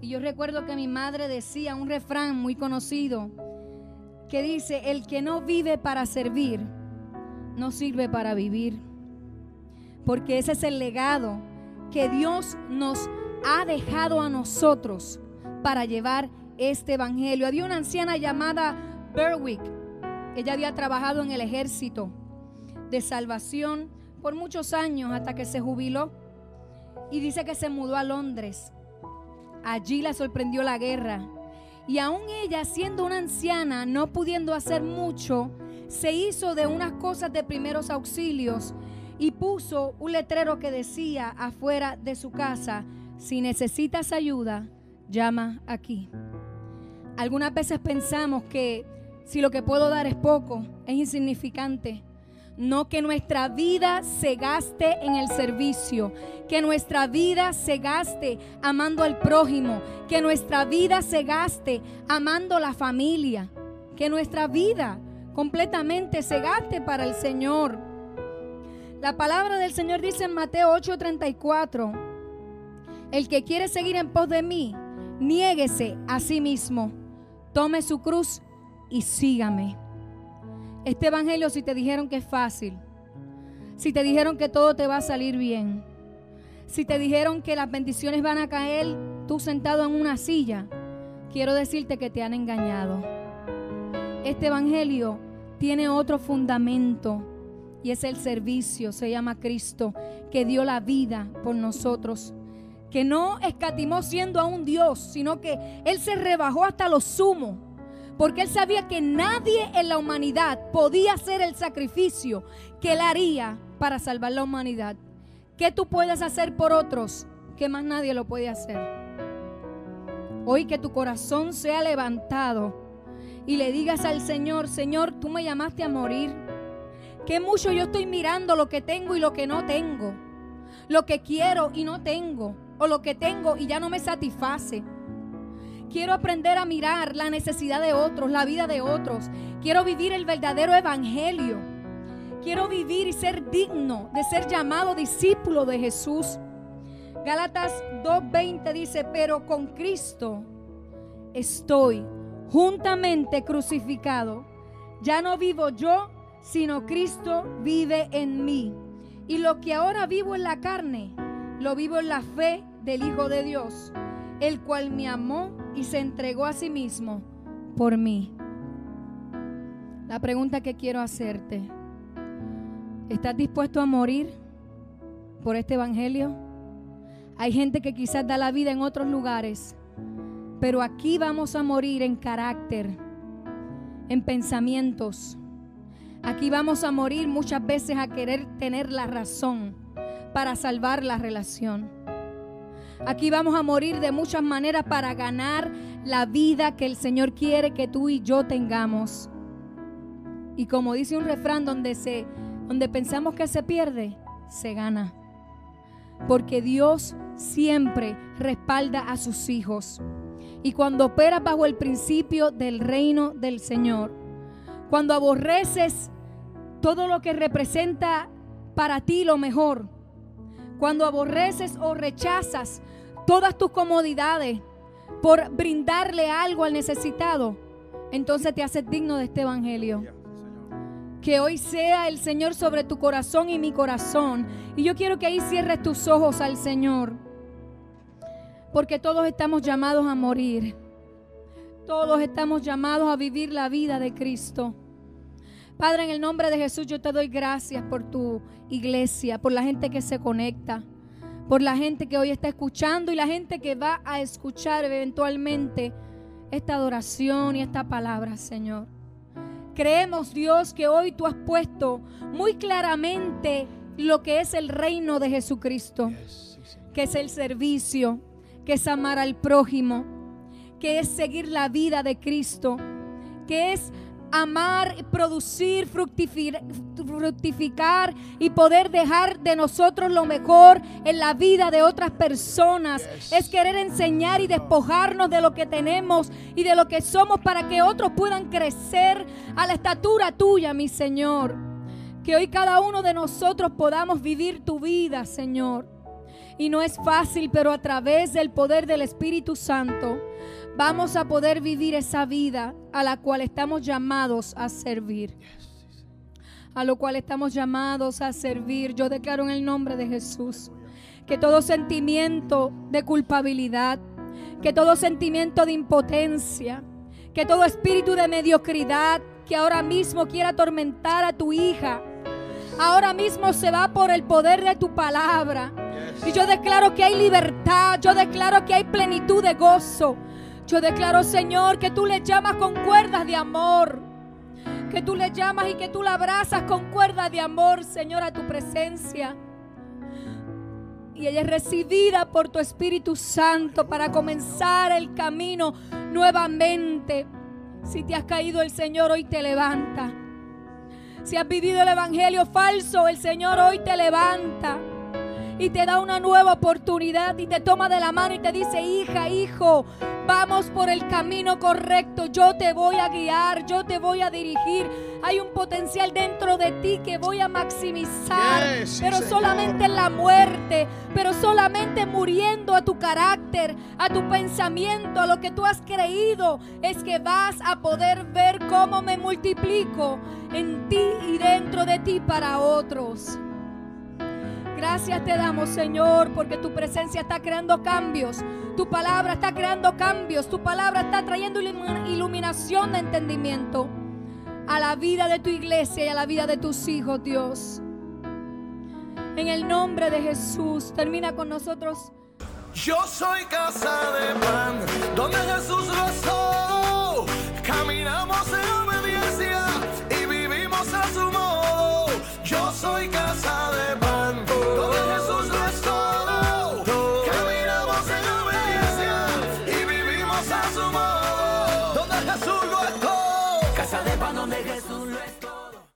Y 0.00 0.08
yo 0.08 0.20
recuerdo 0.20 0.64
que 0.64 0.74
mi 0.74 0.88
madre 0.88 1.28
decía 1.28 1.74
un 1.74 1.86
refrán 1.86 2.34
muy 2.34 2.54
conocido 2.54 3.30
que 4.30 4.42
dice, 4.42 4.90
el 4.90 5.06
que 5.06 5.20
no 5.20 5.42
vive 5.42 5.76
para 5.76 6.06
servir, 6.06 6.60
no 7.56 7.70
sirve 7.70 8.08
para 8.08 8.32
vivir. 8.32 8.78
Porque 10.06 10.38
ese 10.38 10.52
es 10.52 10.62
el 10.62 10.78
legado 10.78 11.38
que 11.90 12.08
Dios 12.08 12.56
nos 12.70 13.10
ha 13.44 13.66
dejado 13.66 14.22
a 14.22 14.30
nosotros 14.30 15.20
para 15.62 15.84
llevar 15.84 16.30
este 16.56 16.94
evangelio. 16.94 17.46
Había 17.46 17.66
una 17.66 17.76
anciana 17.76 18.16
llamada 18.16 19.10
Berwick. 19.14 19.60
Ella 20.36 20.54
había 20.54 20.74
trabajado 20.74 21.22
en 21.22 21.32
el 21.32 21.42
ejército 21.42 22.10
de 22.90 23.00
salvación 23.00 23.88
por 24.22 24.34
muchos 24.34 24.72
años 24.72 25.12
hasta 25.12 25.34
que 25.34 25.44
se 25.44 25.60
jubiló. 25.60 26.10
Y 27.10 27.20
dice 27.20 27.44
que 27.44 27.54
se 27.54 27.70
mudó 27.70 27.96
a 27.96 28.04
Londres. 28.04 28.72
Allí 29.64 30.02
la 30.02 30.12
sorprendió 30.12 30.62
la 30.62 30.78
guerra. 30.78 31.26
Y 31.86 31.98
aún 31.98 32.22
ella, 32.28 32.64
siendo 32.64 33.06
una 33.06 33.18
anciana, 33.18 33.86
no 33.86 34.08
pudiendo 34.08 34.52
hacer 34.52 34.82
mucho, 34.82 35.50
se 35.88 36.12
hizo 36.12 36.54
de 36.54 36.66
unas 36.66 36.92
cosas 36.92 37.32
de 37.32 37.42
primeros 37.42 37.88
auxilios 37.88 38.74
y 39.18 39.30
puso 39.30 39.94
un 39.98 40.12
letrero 40.12 40.58
que 40.58 40.70
decía 40.70 41.30
afuera 41.30 41.96
de 41.96 42.14
su 42.14 42.30
casa, 42.30 42.84
si 43.16 43.40
necesitas 43.40 44.12
ayuda, 44.12 44.68
llama 45.08 45.60
aquí. 45.66 46.10
Algunas 47.16 47.52
veces 47.52 47.78
pensamos 47.80 48.44
que 48.44 48.86
si 49.24 49.40
lo 49.40 49.50
que 49.50 49.62
puedo 49.62 49.88
dar 49.88 50.06
es 50.06 50.14
poco, 50.14 50.64
es 50.86 50.94
insignificante. 50.94 52.04
No 52.58 52.88
que 52.88 53.02
nuestra 53.02 53.48
vida 53.48 54.02
se 54.02 54.34
gaste 54.34 54.98
en 55.00 55.14
el 55.14 55.28
servicio, 55.28 56.12
que 56.48 56.60
nuestra 56.60 57.06
vida 57.06 57.52
se 57.52 57.78
gaste 57.78 58.40
amando 58.62 59.04
al 59.04 59.20
prójimo, 59.20 59.80
que 60.08 60.20
nuestra 60.20 60.64
vida 60.64 61.02
se 61.02 61.22
gaste 61.22 61.80
amando 62.08 62.58
la 62.58 62.72
familia, 62.72 63.48
que 63.94 64.08
nuestra 64.08 64.48
vida 64.48 64.98
completamente 65.34 66.20
se 66.20 66.40
gaste 66.40 66.80
para 66.80 67.04
el 67.04 67.14
Señor. 67.14 67.78
La 69.00 69.16
palabra 69.16 69.58
del 69.58 69.72
Señor 69.72 70.00
dice 70.00 70.24
en 70.24 70.34
Mateo 70.34 70.72
8:34, 70.72 71.92
el 73.12 73.28
que 73.28 73.44
quiere 73.44 73.68
seguir 73.68 73.94
en 73.94 74.08
pos 74.08 74.28
de 74.28 74.42
mí, 74.42 74.74
niéguese 75.20 75.96
a 76.08 76.18
sí 76.18 76.40
mismo, 76.40 76.90
tome 77.52 77.82
su 77.82 78.00
cruz 78.00 78.42
y 78.90 79.02
sígame. 79.02 79.87
Este 80.84 81.08
evangelio 81.08 81.50
si 81.50 81.62
te 81.62 81.74
dijeron 81.74 82.08
que 82.08 82.16
es 82.16 82.24
fácil, 82.24 82.78
si 83.76 83.92
te 83.92 84.02
dijeron 84.02 84.36
que 84.36 84.48
todo 84.48 84.74
te 84.74 84.86
va 84.86 84.98
a 84.98 85.02
salir 85.02 85.36
bien, 85.36 85.84
si 86.66 86.84
te 86.84 86.98
dijeron 86.98 87.42
que 87.42 87.56
las 87.56 87.70
bendiciones 87.70 88.22
van 88.22 88.38
a 88.38 88.48
caer 88.48 88.86
tú 89.26 89.38
sentado 89.38 89.84
en 89.84 89.92
una 89.92 90.16
silla, 90.16 90.66
quiero 91.32 91.54
decirte 91.54 91.98
que 91.98 92.10
te 92.10 92.22
han 92.22 92.34
engañado. 92.34 93.02
Este 94.24 94.46
evangelio 94.46 95.18
tiene 95.58 95.88
otro 95.88 96.18
fundamento 96.18 97.22
y 97.82 97.90
es 97.90 98.04
el 98.04 98.16
servicio, 98.16 98.92
se 98.92 99.10
llama 99.10 99.38
Cristo, 99.38 99.94
que 100.30 100.44
dio 100.44 100.64
la 100.64 100.80
vida 100.80 101.28
por 101.42 101.54
nosotros 101.54 102.34
que 102.90 103.04
no 103.04 103.38
escatimó 103.40 104.02
siendo 104.02 104.40
a 104.40 104.44
un 104.44 104.64
Dios, 104.64 104.98
sino 104.98 105.40
que 105.40 105.58
Él 105.84 105.98
se 105.98 106.14
rebajó 106.14 106.64
hasta 106.64 106.88
lo 106.88 107.00
sumo 107.00 107.67
porque 108.18 108.42
él 108.42 108.48
sabía 108.48 108.88
que 108.88 109.00
nadie 109.00 109.70
en 109.74 109.88
la 109.88 109.96
humanidad 109.96 110.70
podía 110.72 111.14
hacer 111.14 111.40
el 111.40 111.54
sacrificio 111.54 112.44
que 112.80 112.92
él 112.94 113.00
haría 113.00 113.58
para 113.78 114.00
salvar 114.00 114.32
la 114.32 114.42
humanidad. 114.42 114.96
¿Qué 115.56 115.70
tú 115.70 115.86
puedes 115.86 116.20
hacer 116.20 116.56
por 116.56 116.72
otros 116.72 117.26
que 117.56 117.68
más 117.68 117.84
nadie 117.84 118.14
lo 118.14 118.26
puede 118.26 118.48
hacer? 118.48 118.78
Hoy 120.44 120.64
que 120.64 120.78
tu 120.78 120.92
corazón 120.92 121.52
sea 121.52 121.82
levantado 121.82 122.74
y 123.46 123.56
le 123.56 123.70
digas 123.70 124.04
al 124.04 124.20
Señor, 124.20 124.66
Señor, 124.66 125.12
tú 125.12 125.28
me 125.28 125.44
llamaste 125.44 125.84
a 125.84 125.88
morir. 125.88 126.34
Que 127.24 127.40
mucho 127.40 127.70
yo 127.70 127.84
estoy 127.84 128.06
mirando 128.06 128.56
lo 128.56 128.68
que 128.68 128.80
tengo 128.80 129.14
y 129.14 129.20
lo 129.20 129.32
que 129.32 129.46
no 129.46 129.64
tengo. 129.64 130.14
Lo 130.88 131.06
que 131.06 131.22
quiero 131.22 131.70
y 131.72 131.84
no 131.84 132.02
tengo. 132.02 132.54
O 132.78 132.86
lo 132.86 133.00
que 133.00 133.14
tengo 133.14 133.56
y 133.56 133.66
ya 133.66 133.80
no 133.80 133.90
me 133.90 134.00
satisface. 134.00 134.82
Quiero 135.90 136.12
aprender 136.12 136.58
a 136.58 136.66
mirar 136.66 137.16
la 137.16 137.30
necesidad 137.30 137.80
de 137.80 137.94
otros, 137.94 138.30
la 138.30 138.44
vida 138.44 138.66
de 138.66 138.82
otros. 138.82 139.30
Quiero 139.62 139.84
vivir 139.84 140.12
el 140.12 140.26
verdadero 140.26 140.74
evangelio. 140.74 141.58
Quiero 142.42 142.68
vivir 142.68 143.08
y 143.08 143.12
ser 143.12 143.50
digno 143.50 144.10
de 144.14 144.22
ser 144.24 144.46
llamado 144.46 144.94
discípulo 144.94 145.64
de 145.64 145.78
Jesús. 145.78 146.38
Gálatas 147.24 147.72
2.20 148.04 148.72
dice, 148.72 149.04
pero 149.04 149.46
con 149.46 149.68
Cristo 149.68 150.44
estoy 151.32 152.04
juntamente 152.50 153.44
crucificado. 153.44 154.44
Ya 155.00 155.22
no 155.22 155.38
vivo 155.38 155.70
yo, 155.70 156.10
sino 156.42 156.84
Cristo 156.86 157.44
vive 157.62 158.08
en 158.12 158.44
mí. 158.44 158.74
Y 159.26 159.38
lo 159.38 159.60
que 159.60 159.74
ahora 159.74 160.06
vivo 160.06 160.34
en 160.34 160.42
la 160.42 160.60
carne, 160.60 161.14
lo 161.60 161.74
vivo 161.74 161.98
en 161.98 162.08
la 162.08 162.22
fe 162.22 162.62
del 162.82 163.02
Hijo 163.02 163.28
de 163.28 163.42
Dios, 163.42 163.92
el 164.40 164.60
cual 164.60 164.90
me 164.90 165.08
amó 165.08 165.50
y 165.74 165.84
se 165.84 165.98
entregó 165.98 166.44
a 166.44 166.52
sí 166.52 166.70
mismo 166.70 167.22
por 167.76 167.96
mí. 167.96 168.32
La 170.08 170.18
pregunta 170.20 170.60
que 170.60 170.74
quiero 170.74 171.00
hacerte, 171.00 171.62
¿estás 173.08 173.36
dispuesto 173.36 173.80
a 173.80 173.86
morir 173.86 174.30
por 175.42 175.56
este 175.56 175.74
Evangelio? 175.74 176.34
Hay 177.36 177.52
gente 177.52 177.80
que 177.80 177.94
quizás 177.94 178.26
da 178.26 178.38
la 178.38 178.50
vida 178.50 178.70
en 178.70 178.80
otros 178.80 179.06
lugares, 179.06 179.76
pero 180.60 180.82
aquí 180.82 181.18
vamos 181.18 181.54
a 181.54 181.62
morir 181.62 182.02
en 182.02 182.16
carácter, 182.16 182.96
en 184.08 184.22
pensamientos. 184.22 185.38
Aquí 186.22 186.50
vamos 186.50 186.82
a 186.82 186.90
morir 186.90 187.28
muchas 187.28 187.64
veces 187.64 187.96
a 187.96 188.08
querer 188.08 188.46
tener 188.58 188.90
la 188.90 189.06
razón 189.06 189.76
para 190.32 190.56
salvar 190.56 191.04
la 191.04 191.18
relación. 191.18 191.97
Aquí 193.06 193.30
vamos 193.30 193.54
a 193.54 193.62
morir 193.62 194.00
de 194.00 194.12
muchas 194.12 194.42
maneras 194.42 194.84
para 194.84 195.14
ganar 195.14 195.70
la 196.04 196.26
vida 196.26 196.76
que 196.76 196.86
el 196.86 196.96
Señor 196.96 197.32
quiere 197.34 197.72
que 197.72 197.88
tú 197.88 198.08
y 198.08 198.20
yo 198.20 198.46
tengamos. 198.46 199.30
Y 200.56 200.66
como 200.66 200.94
dice 200.94 201.16
un 201.16 201.24
refrán 201.24 201.64
donde 201.64 201.94
se 201.94 202.26
donde 202.66 202.88
pensamos 202.88 203.34
que 203.34 203.46
se 203.46 203.62
pierde, 203.62 204.18
se 204.48 204.74
gana. 204.74 205.14
Porque 206.26 206.60
Dios 206.60 207.16
siempre 207.34 208.14
respalda 208.38 209.00
a 209.00 209.16
sus 209.16 209.48
hijos. 209.48 210.02
Y 210.62 210.72
cuando 210.72 211.06
operas 211.06 211.42
bajo 211.42 211.64
el 211.64 211.76
principio 211.76 212.50
del 212.50 212.80
reino 212.80 213.30
del 213.30 213.60
Señor, 213.60 214.12
cuando 214.90 215.14
aborreces 215.14 216.10
todo 216.82 217.06
lo 217.08 217.22
que 217.22 217.32
representa 217.32 218.28
para 218.74 219.00
ti 219.00 219.24
lo 219.24 219.38
mejor, 219.38 219.88
cuando 220.78 221.04
aborreces 221.04 221.76
o 221.80 221.94
rechazas 221.94 222.80
todas 223.26 223.56
tus 223.58 223.70
comodidades 223.70 224.60
por 225.22 225.50
brindarle 225.50 226.30
algo 226.30 226.64
al 226.64 226.72
necesitado, 226.72 227.56
entonces 228.10 228.54
te 228.54 228.62
haces 228.62 228.88
digno 228.88 229.16
de 229.16 229.24
este 229.24 229.42
evangelio. 229.42 230.04
Que 231.20 231.40
hoy 231.40 231.58
sea 231.58 232.08
el 232.08 232.18
Señor 232.18 232.54
sobre 232.54 232.84
tu 232.84 232.98
corazón 232.98 233.50
y 233.50 233.58
mi 233.58 233.72
corazón. 233.72 234.46
Y 234.76 234.84
yo 234.84 234.94
quiero 234.94 235.18
que 235.18 235.26
ahí 235.26 235.40
cierres 235.40 235.82
tus 235.82 236.06
ojos 236.06 236.40
al 236.40 236.56
Señor. 236.56 237.12
Porque 238.72 238.98
todos 238.98 239.26
estamos 239.26 239.62
llamados 239.62 240.06
a 240.06 240.14
morir. 240.14 240.76
Todos 241.86 242.20
estamos 242.20 242.62
llamados 242.62 243.08
a 243.08 243.16
vivir 243.16 243.52
la 243.52 243.68
vida 243.68 243.98
de 243.98 244.14
Cristo. 244.14 244.74
Padre, 245.78 246.02
en 246.02 246.10
el 246.10 246.20
nombre 246.20 246.50
de 246.50 246.58
Jesús 246.58 246.88
yo 246.88 247.00
te 247.00 247.12
doy 247.12 247.28
gracias 247.28 247.84
por 247.84 248.02
tu 248.02 248.42
iglesia, 248.68 249.38
por 249.38 249.52
la 249.52 249.62
gente 249.62 249.90
que 249.90 250.02
se 250.02 250.18
conecta, 250.18 250.82
por 251.48 251.62
la 251.62 251.76
gente 251.76 252.08
que 252.08 252.18
hoy 252.18 252.30
está 252.30 252.48
escuchando 252.48 253.12
y 253.12 253.14
la 253.14 253.28
gente 253.28 253.60
que 253.60 253.76
va 253.76 254.00
a 254.04 254.20
escuchar 254.20 254.84
eventualmente 254.84 255.92
esta 256.50 256.74
adoración 256.74 257.54
y 257.54 257.62
esta 257.62 257.88
palabra, 257.88 258.36
Señor. 258.36 258.88
Creemos, 259.76 260.34
Dios, 260.34 260.74
que 260.74 260.88
hoy 260.88 261.12
tú 261.12 261.26
has 261.26 261.34
puesto 261.46 262.00
muy 262.32 262.54
claramente 262.54 263.68
lo 263.96 264.24
que 264.24 264.40
es 264.40 264.54
el 264.54 264.70
reino 264.70 265.20
de 265.20 265.30
Jesucristo, 265.30 266.10
que 266.92 267.04
es 267.04 267.14
el 267.14 267.30
servicio, 267.30 268.18
que 268.64 268.72
es 268.72 268.88
amar 268.88 269.20
al 269.20 269.36
prójimo, 269.36 270.04
que 270.80 270.98
es 270.98 271.06
seguir 271.06 271.46
la 271.46 271.68
vida 271.68 272.02
de 272.02 272.18
Cristo, 272.18 272.78
que 273.46 273.72
es 273.72 273.92
amar, 274.32 274.96
producir, 275.10 275.86
fructificar 275.86 276.64
y 278.38 278.50
poder 278.50 278.90
dejar 278.90 279.40
de 279.40 279.56
nosotros 279.56 280.12
lo 280.12 280.24
mejor 280.24 280.80
en 281.04 281.18
la 281.18 281.34
vida 281.34 281.70
de 281.70 281.82
otras 281.82 282.10
personas. 282.12 283.08
Es 283.32 283.48
querer 283.48 283.76
enseñar 283.76 284.40
y 284.40 284.46
despojarnos 284.46 285.30
de 285.30 285.40
lo 285.40 285.54
que 285.54 285.66
tenemos 285.66 286.30
y 286.54 286.64
de 286.64 286.76
lo 286.76 286.88
que 286.88 287.00
somos 287.00 287.40
para 287.40 287.68
que 287.68 287.82
otros 287.82 288.12
puedan 288.16 288.50
crecer 288.50 289.26
a 289.56 289.66
la 289.66 289.74
estatura 289.74 290.32
tuya, 290.32 290.74
mi 290.74 290.88
Señor. 290.88 291.56
Que 292.22 292.36
hoy 292.36 292.48
cada 292.48 292.80
uno 292.80 293.02
de 293.02 293.14
nosotros 293.14 293.72
podamos 293.76 294.20
vivir 294.20 294.64
tu 294.64 294.80
vida, 294.80 295.24
Señor. 295.24 295.88
Y 296.58 296.68
no 296.68 296.82
es 296.82 296.96
fácil, 297.04 297.50
pero 297.50 297.70
a 297.70 297.78
través 297.78 298.32
del 298.32 298.50
poder 298.50 298.86
del 298.86 299.02
Espíritu 299.02 299.56
Santo 299.56 300.18
vamos 300.78 301.16
a 301.16 301.24
poder 301.24 301.60
vivir 301.60 301.96
esa 301.96 302.24
vida 302.24 302.72
a 302.92 303.02
la 303.02 303.16
cual 303.16 303.40
estamos 303.40 303.82
llamados 303.82 304.54
a 304.56 304.68
servir. 304.68 305.36
A 306.72 306.84
lo 306.84 306.94
cual 306.94 307.16
estamos 307.16 307.52
llamados 307.52 308.20
a 308.20 308.32
servir. 308.32 308.94
Yo 308.94 309.08
declaro 309.08 309.42
en 309.42 309.50
el 309.50 309.64
nombre 309.64 309.96
de 309.96 310.06
Jesús 310.06 310.70
que 311.26 311.36
todo 311.36 311.62
sentimiento 311.62 312.72
de 312.92 313.02
culpabilidad, 313.02 313.98
que 314.62 314.72
todo 314.72 314.94
sentimiento 314.94 315.66
de 315.66 315.72
impotencia, 315.72 316.84
que 317.34 317.44
todo 317.44 317.64
espíritu 317.64 318.14
de 318.14 318.28
mediocridad 318.28 319.20
que 319.46 319.56
ahora 319.56 319.82
mismo 319.82 320.28
quiera 320.28 320.50
atormentar 320.50 321.24
a 321.24 321.32
tu 321.32 321.52
hija, 321.52 322.00
ahora 322.78 323.12
mismo 323.14 323.52
se 323.52 323.72
va 323.72 323.88
por 323.88 324.12
el 324.12 324.22
poder 324.22 324.62
de 324.62 324.76
tu 324.76 324.94
palabra. 324.94 325.72
Y 326.24 326.30
yo 326.30 326.46
declaro 326.46 326.94
que 326.94 327.02
hay 327.02 327.16
libertad, 327.16 327.98
yo 328.00 328.14
declaro 328.14 328.64
que 328.64 328.74
hay 328.74 328.84
plenitud 328.84 329.42
de 329.42 329.54
gozo, 329.54 330.16
yo 330.68 330.82
declaro, 330.82 331.24
Señor, 331.24 331.78
que 331.78 331.90
tú 331.90 332.04
le 332.04 332.20
llamas 332.20 332.56
con 332.56 332.74
cuerdas 332.84 333.26
de 333.26 333.34
amor. 333.34 334.00
Que 334.90 335.00
tú 335.00 335.16
le 335.16 335.30
llamas 335.32 335.70
y 335.70 335.74
que 335.74 335.88
tú 335.88 336.02
la 336.02 336.14
abrazas 336.14 336.62
con 336.62 336.90
cuerdas 336.90 337.30
de 337.30 337.40
amor, 337.40 337.84
Señor, 337.84 338.22
a 338.22 338.32
tu 338.32 338.46
presencia. 338.46 339.34
Y 341.14 341.26
ella 341.26 341.40
es 341.40 341.46
recibida 341.46 342.30
por 342.30 342.50
tu 342.50 342.58
Espíritu 342.58 343.16
Santo 343.16 343.88
para 343.88 344.12
comenzar 344.12 344.92
el 344.92 345.14
camino 345.14 345.72
nuevamente. 346.12 347.26
Si 347.82 348.04
te 348.04 348.14
has 348.14 348.24
caído, 348.24 348.60
el 348.60 348.70
Señor 348.70 349.10
hoy 349.10 349.24
te 349.24 349.42
levanta. 349.42 350.12
Si 351.24 351.36
has 351.36 351.48
vivido 351.48 351.80
el 351.80 351.88
Evangelio 351.88 352.44
falso, 352.44 353.08
el 353.08 353.16
Señor 353.16 353.58
hoy 353.58 353.78
te 353.78 353.96
levanta 353.96 354.78
y 355.58 355.70
te 355.70 355.84
da 355.84 355.98
una 355.98 356.20
nueva 356.20 356.52
oportunidad 356.52 357.36
y 357.36 357.46
te 357.46 357.60
toma 357.60 357.88
de 357.88 357.98
la 357.98 358.12
mano 358.12 358.34
y 358.34 358.38
te 358.38 358.52
dice, 358.52 358.80
hija, 358.80 359.28
hijo, 359.28 359.84
vamos 360.26 360.66
por 360.66 360.88
el 360.88 361.06
camino 361.08 361.58
correcto, 361.58 362.26
yo 362.26 362.56
te 362.56 362.72
voy 362.72 362.96
a 362.96 363.08
guiar, 363.08 363.66
yo 363.66 363.84
te 363.84 363.98
voy 363.98 364.22
a 364.22 364.30
dirigir. 364.30 364.88
Hay 365.22 365.40
un 365.40 365.48
potencial 365.48 366.12
dentro 366.12 366.56
de 366.58 366.70
ti 366.80 367.00
que 367.04 367.18
voy 367.18 367.40
a 367.40 367.48
maximizar, 367.48 368.84
pero 369.00 369.18
solamente 369.22 369.84
en 369.84 369.96
la 369.96 370.10
muerte, 370.10 370.86
pero 371.12 371.32
solamente 371.32 372.06
muriendo 372.06 372.74
a 372.74 372.82
tu 372.82 372.98
carácter, 372.98 373.74
a 373.98 374.08
tu 374.08 374.28
pensamiento, 374.28 375.20
a 375.20 375.26
lo 375.26 375.40
que 375.40 375.50
tú 375.50 375.66
has 375.66 375.80
creído, 375.80 376.60
es 376.82 377.02
que 377.02 377.18
vas 377.18 377.56
a 377.64 377.80
poder 377.80 378.24
ver 378.26 378.60
cómo 378.68 379.02
me 379.02 379.18
multiplico 379.18 380.20
en 380.52 380.88
ti 380.88 381.02
y 381.26 381.38
dentro 381.38 381.84
de 381.84 381.98
ti 381.98 382.20
para 382.20 382.60
otros. 382.60 383.38
Gracias 384.78 385.24
te 385.24 385.36
damos, 385.36 385.70
Señor, 385.70 386.30
porque 386.34 386.56
tu 386.56 386.72
presencia 386.72 387.22
está 387.22 387.40
creando 387.40 387.82
cambios. 387.82 388.44
Tu 388.76 388.88
palabra 388.88 389.32
está 389.32 389.52
creando 389.52 389.96
cambios. 389.96 390.48
Tu 390.48 390.62
palabra 390.62 391.00
está 391.00 391.24
trayendo 391.24 391.60
iluminación 391.60 392.92
de 392.92 393.00
entendimiento 393.00 393.88
a 394.68 394.78
la 394.78 394.94
vida 394.94 395.26
de 395.26 395.40
tu 395.40 395.50
iglesia 395.50 396.06
y 396.06 396.08
a 396.08 396.14
la 396.14 396.26
vida 396.26 396.46
de 396.46 396.58
tus 396.58 396.86
hijos, 396.86 397.20
Dios. 397.24 397.82
En 399.34 399.48
el 399.48 399.66
nombre 399.66 400.10
de 400.10 400.22
Jesús, 400.22 400.92
termina 400.94 401.34
con 401.34 401.48
nosotros. 401.48 402.12
Yo 402.72 403.02
soy 403.04 403.46
casa 403.46 404.12
de 404.12 404.34
pan, 404.38 404.78
donde 405.16 405.38
Jesús 405.38 405.88
lo 405.88 406.08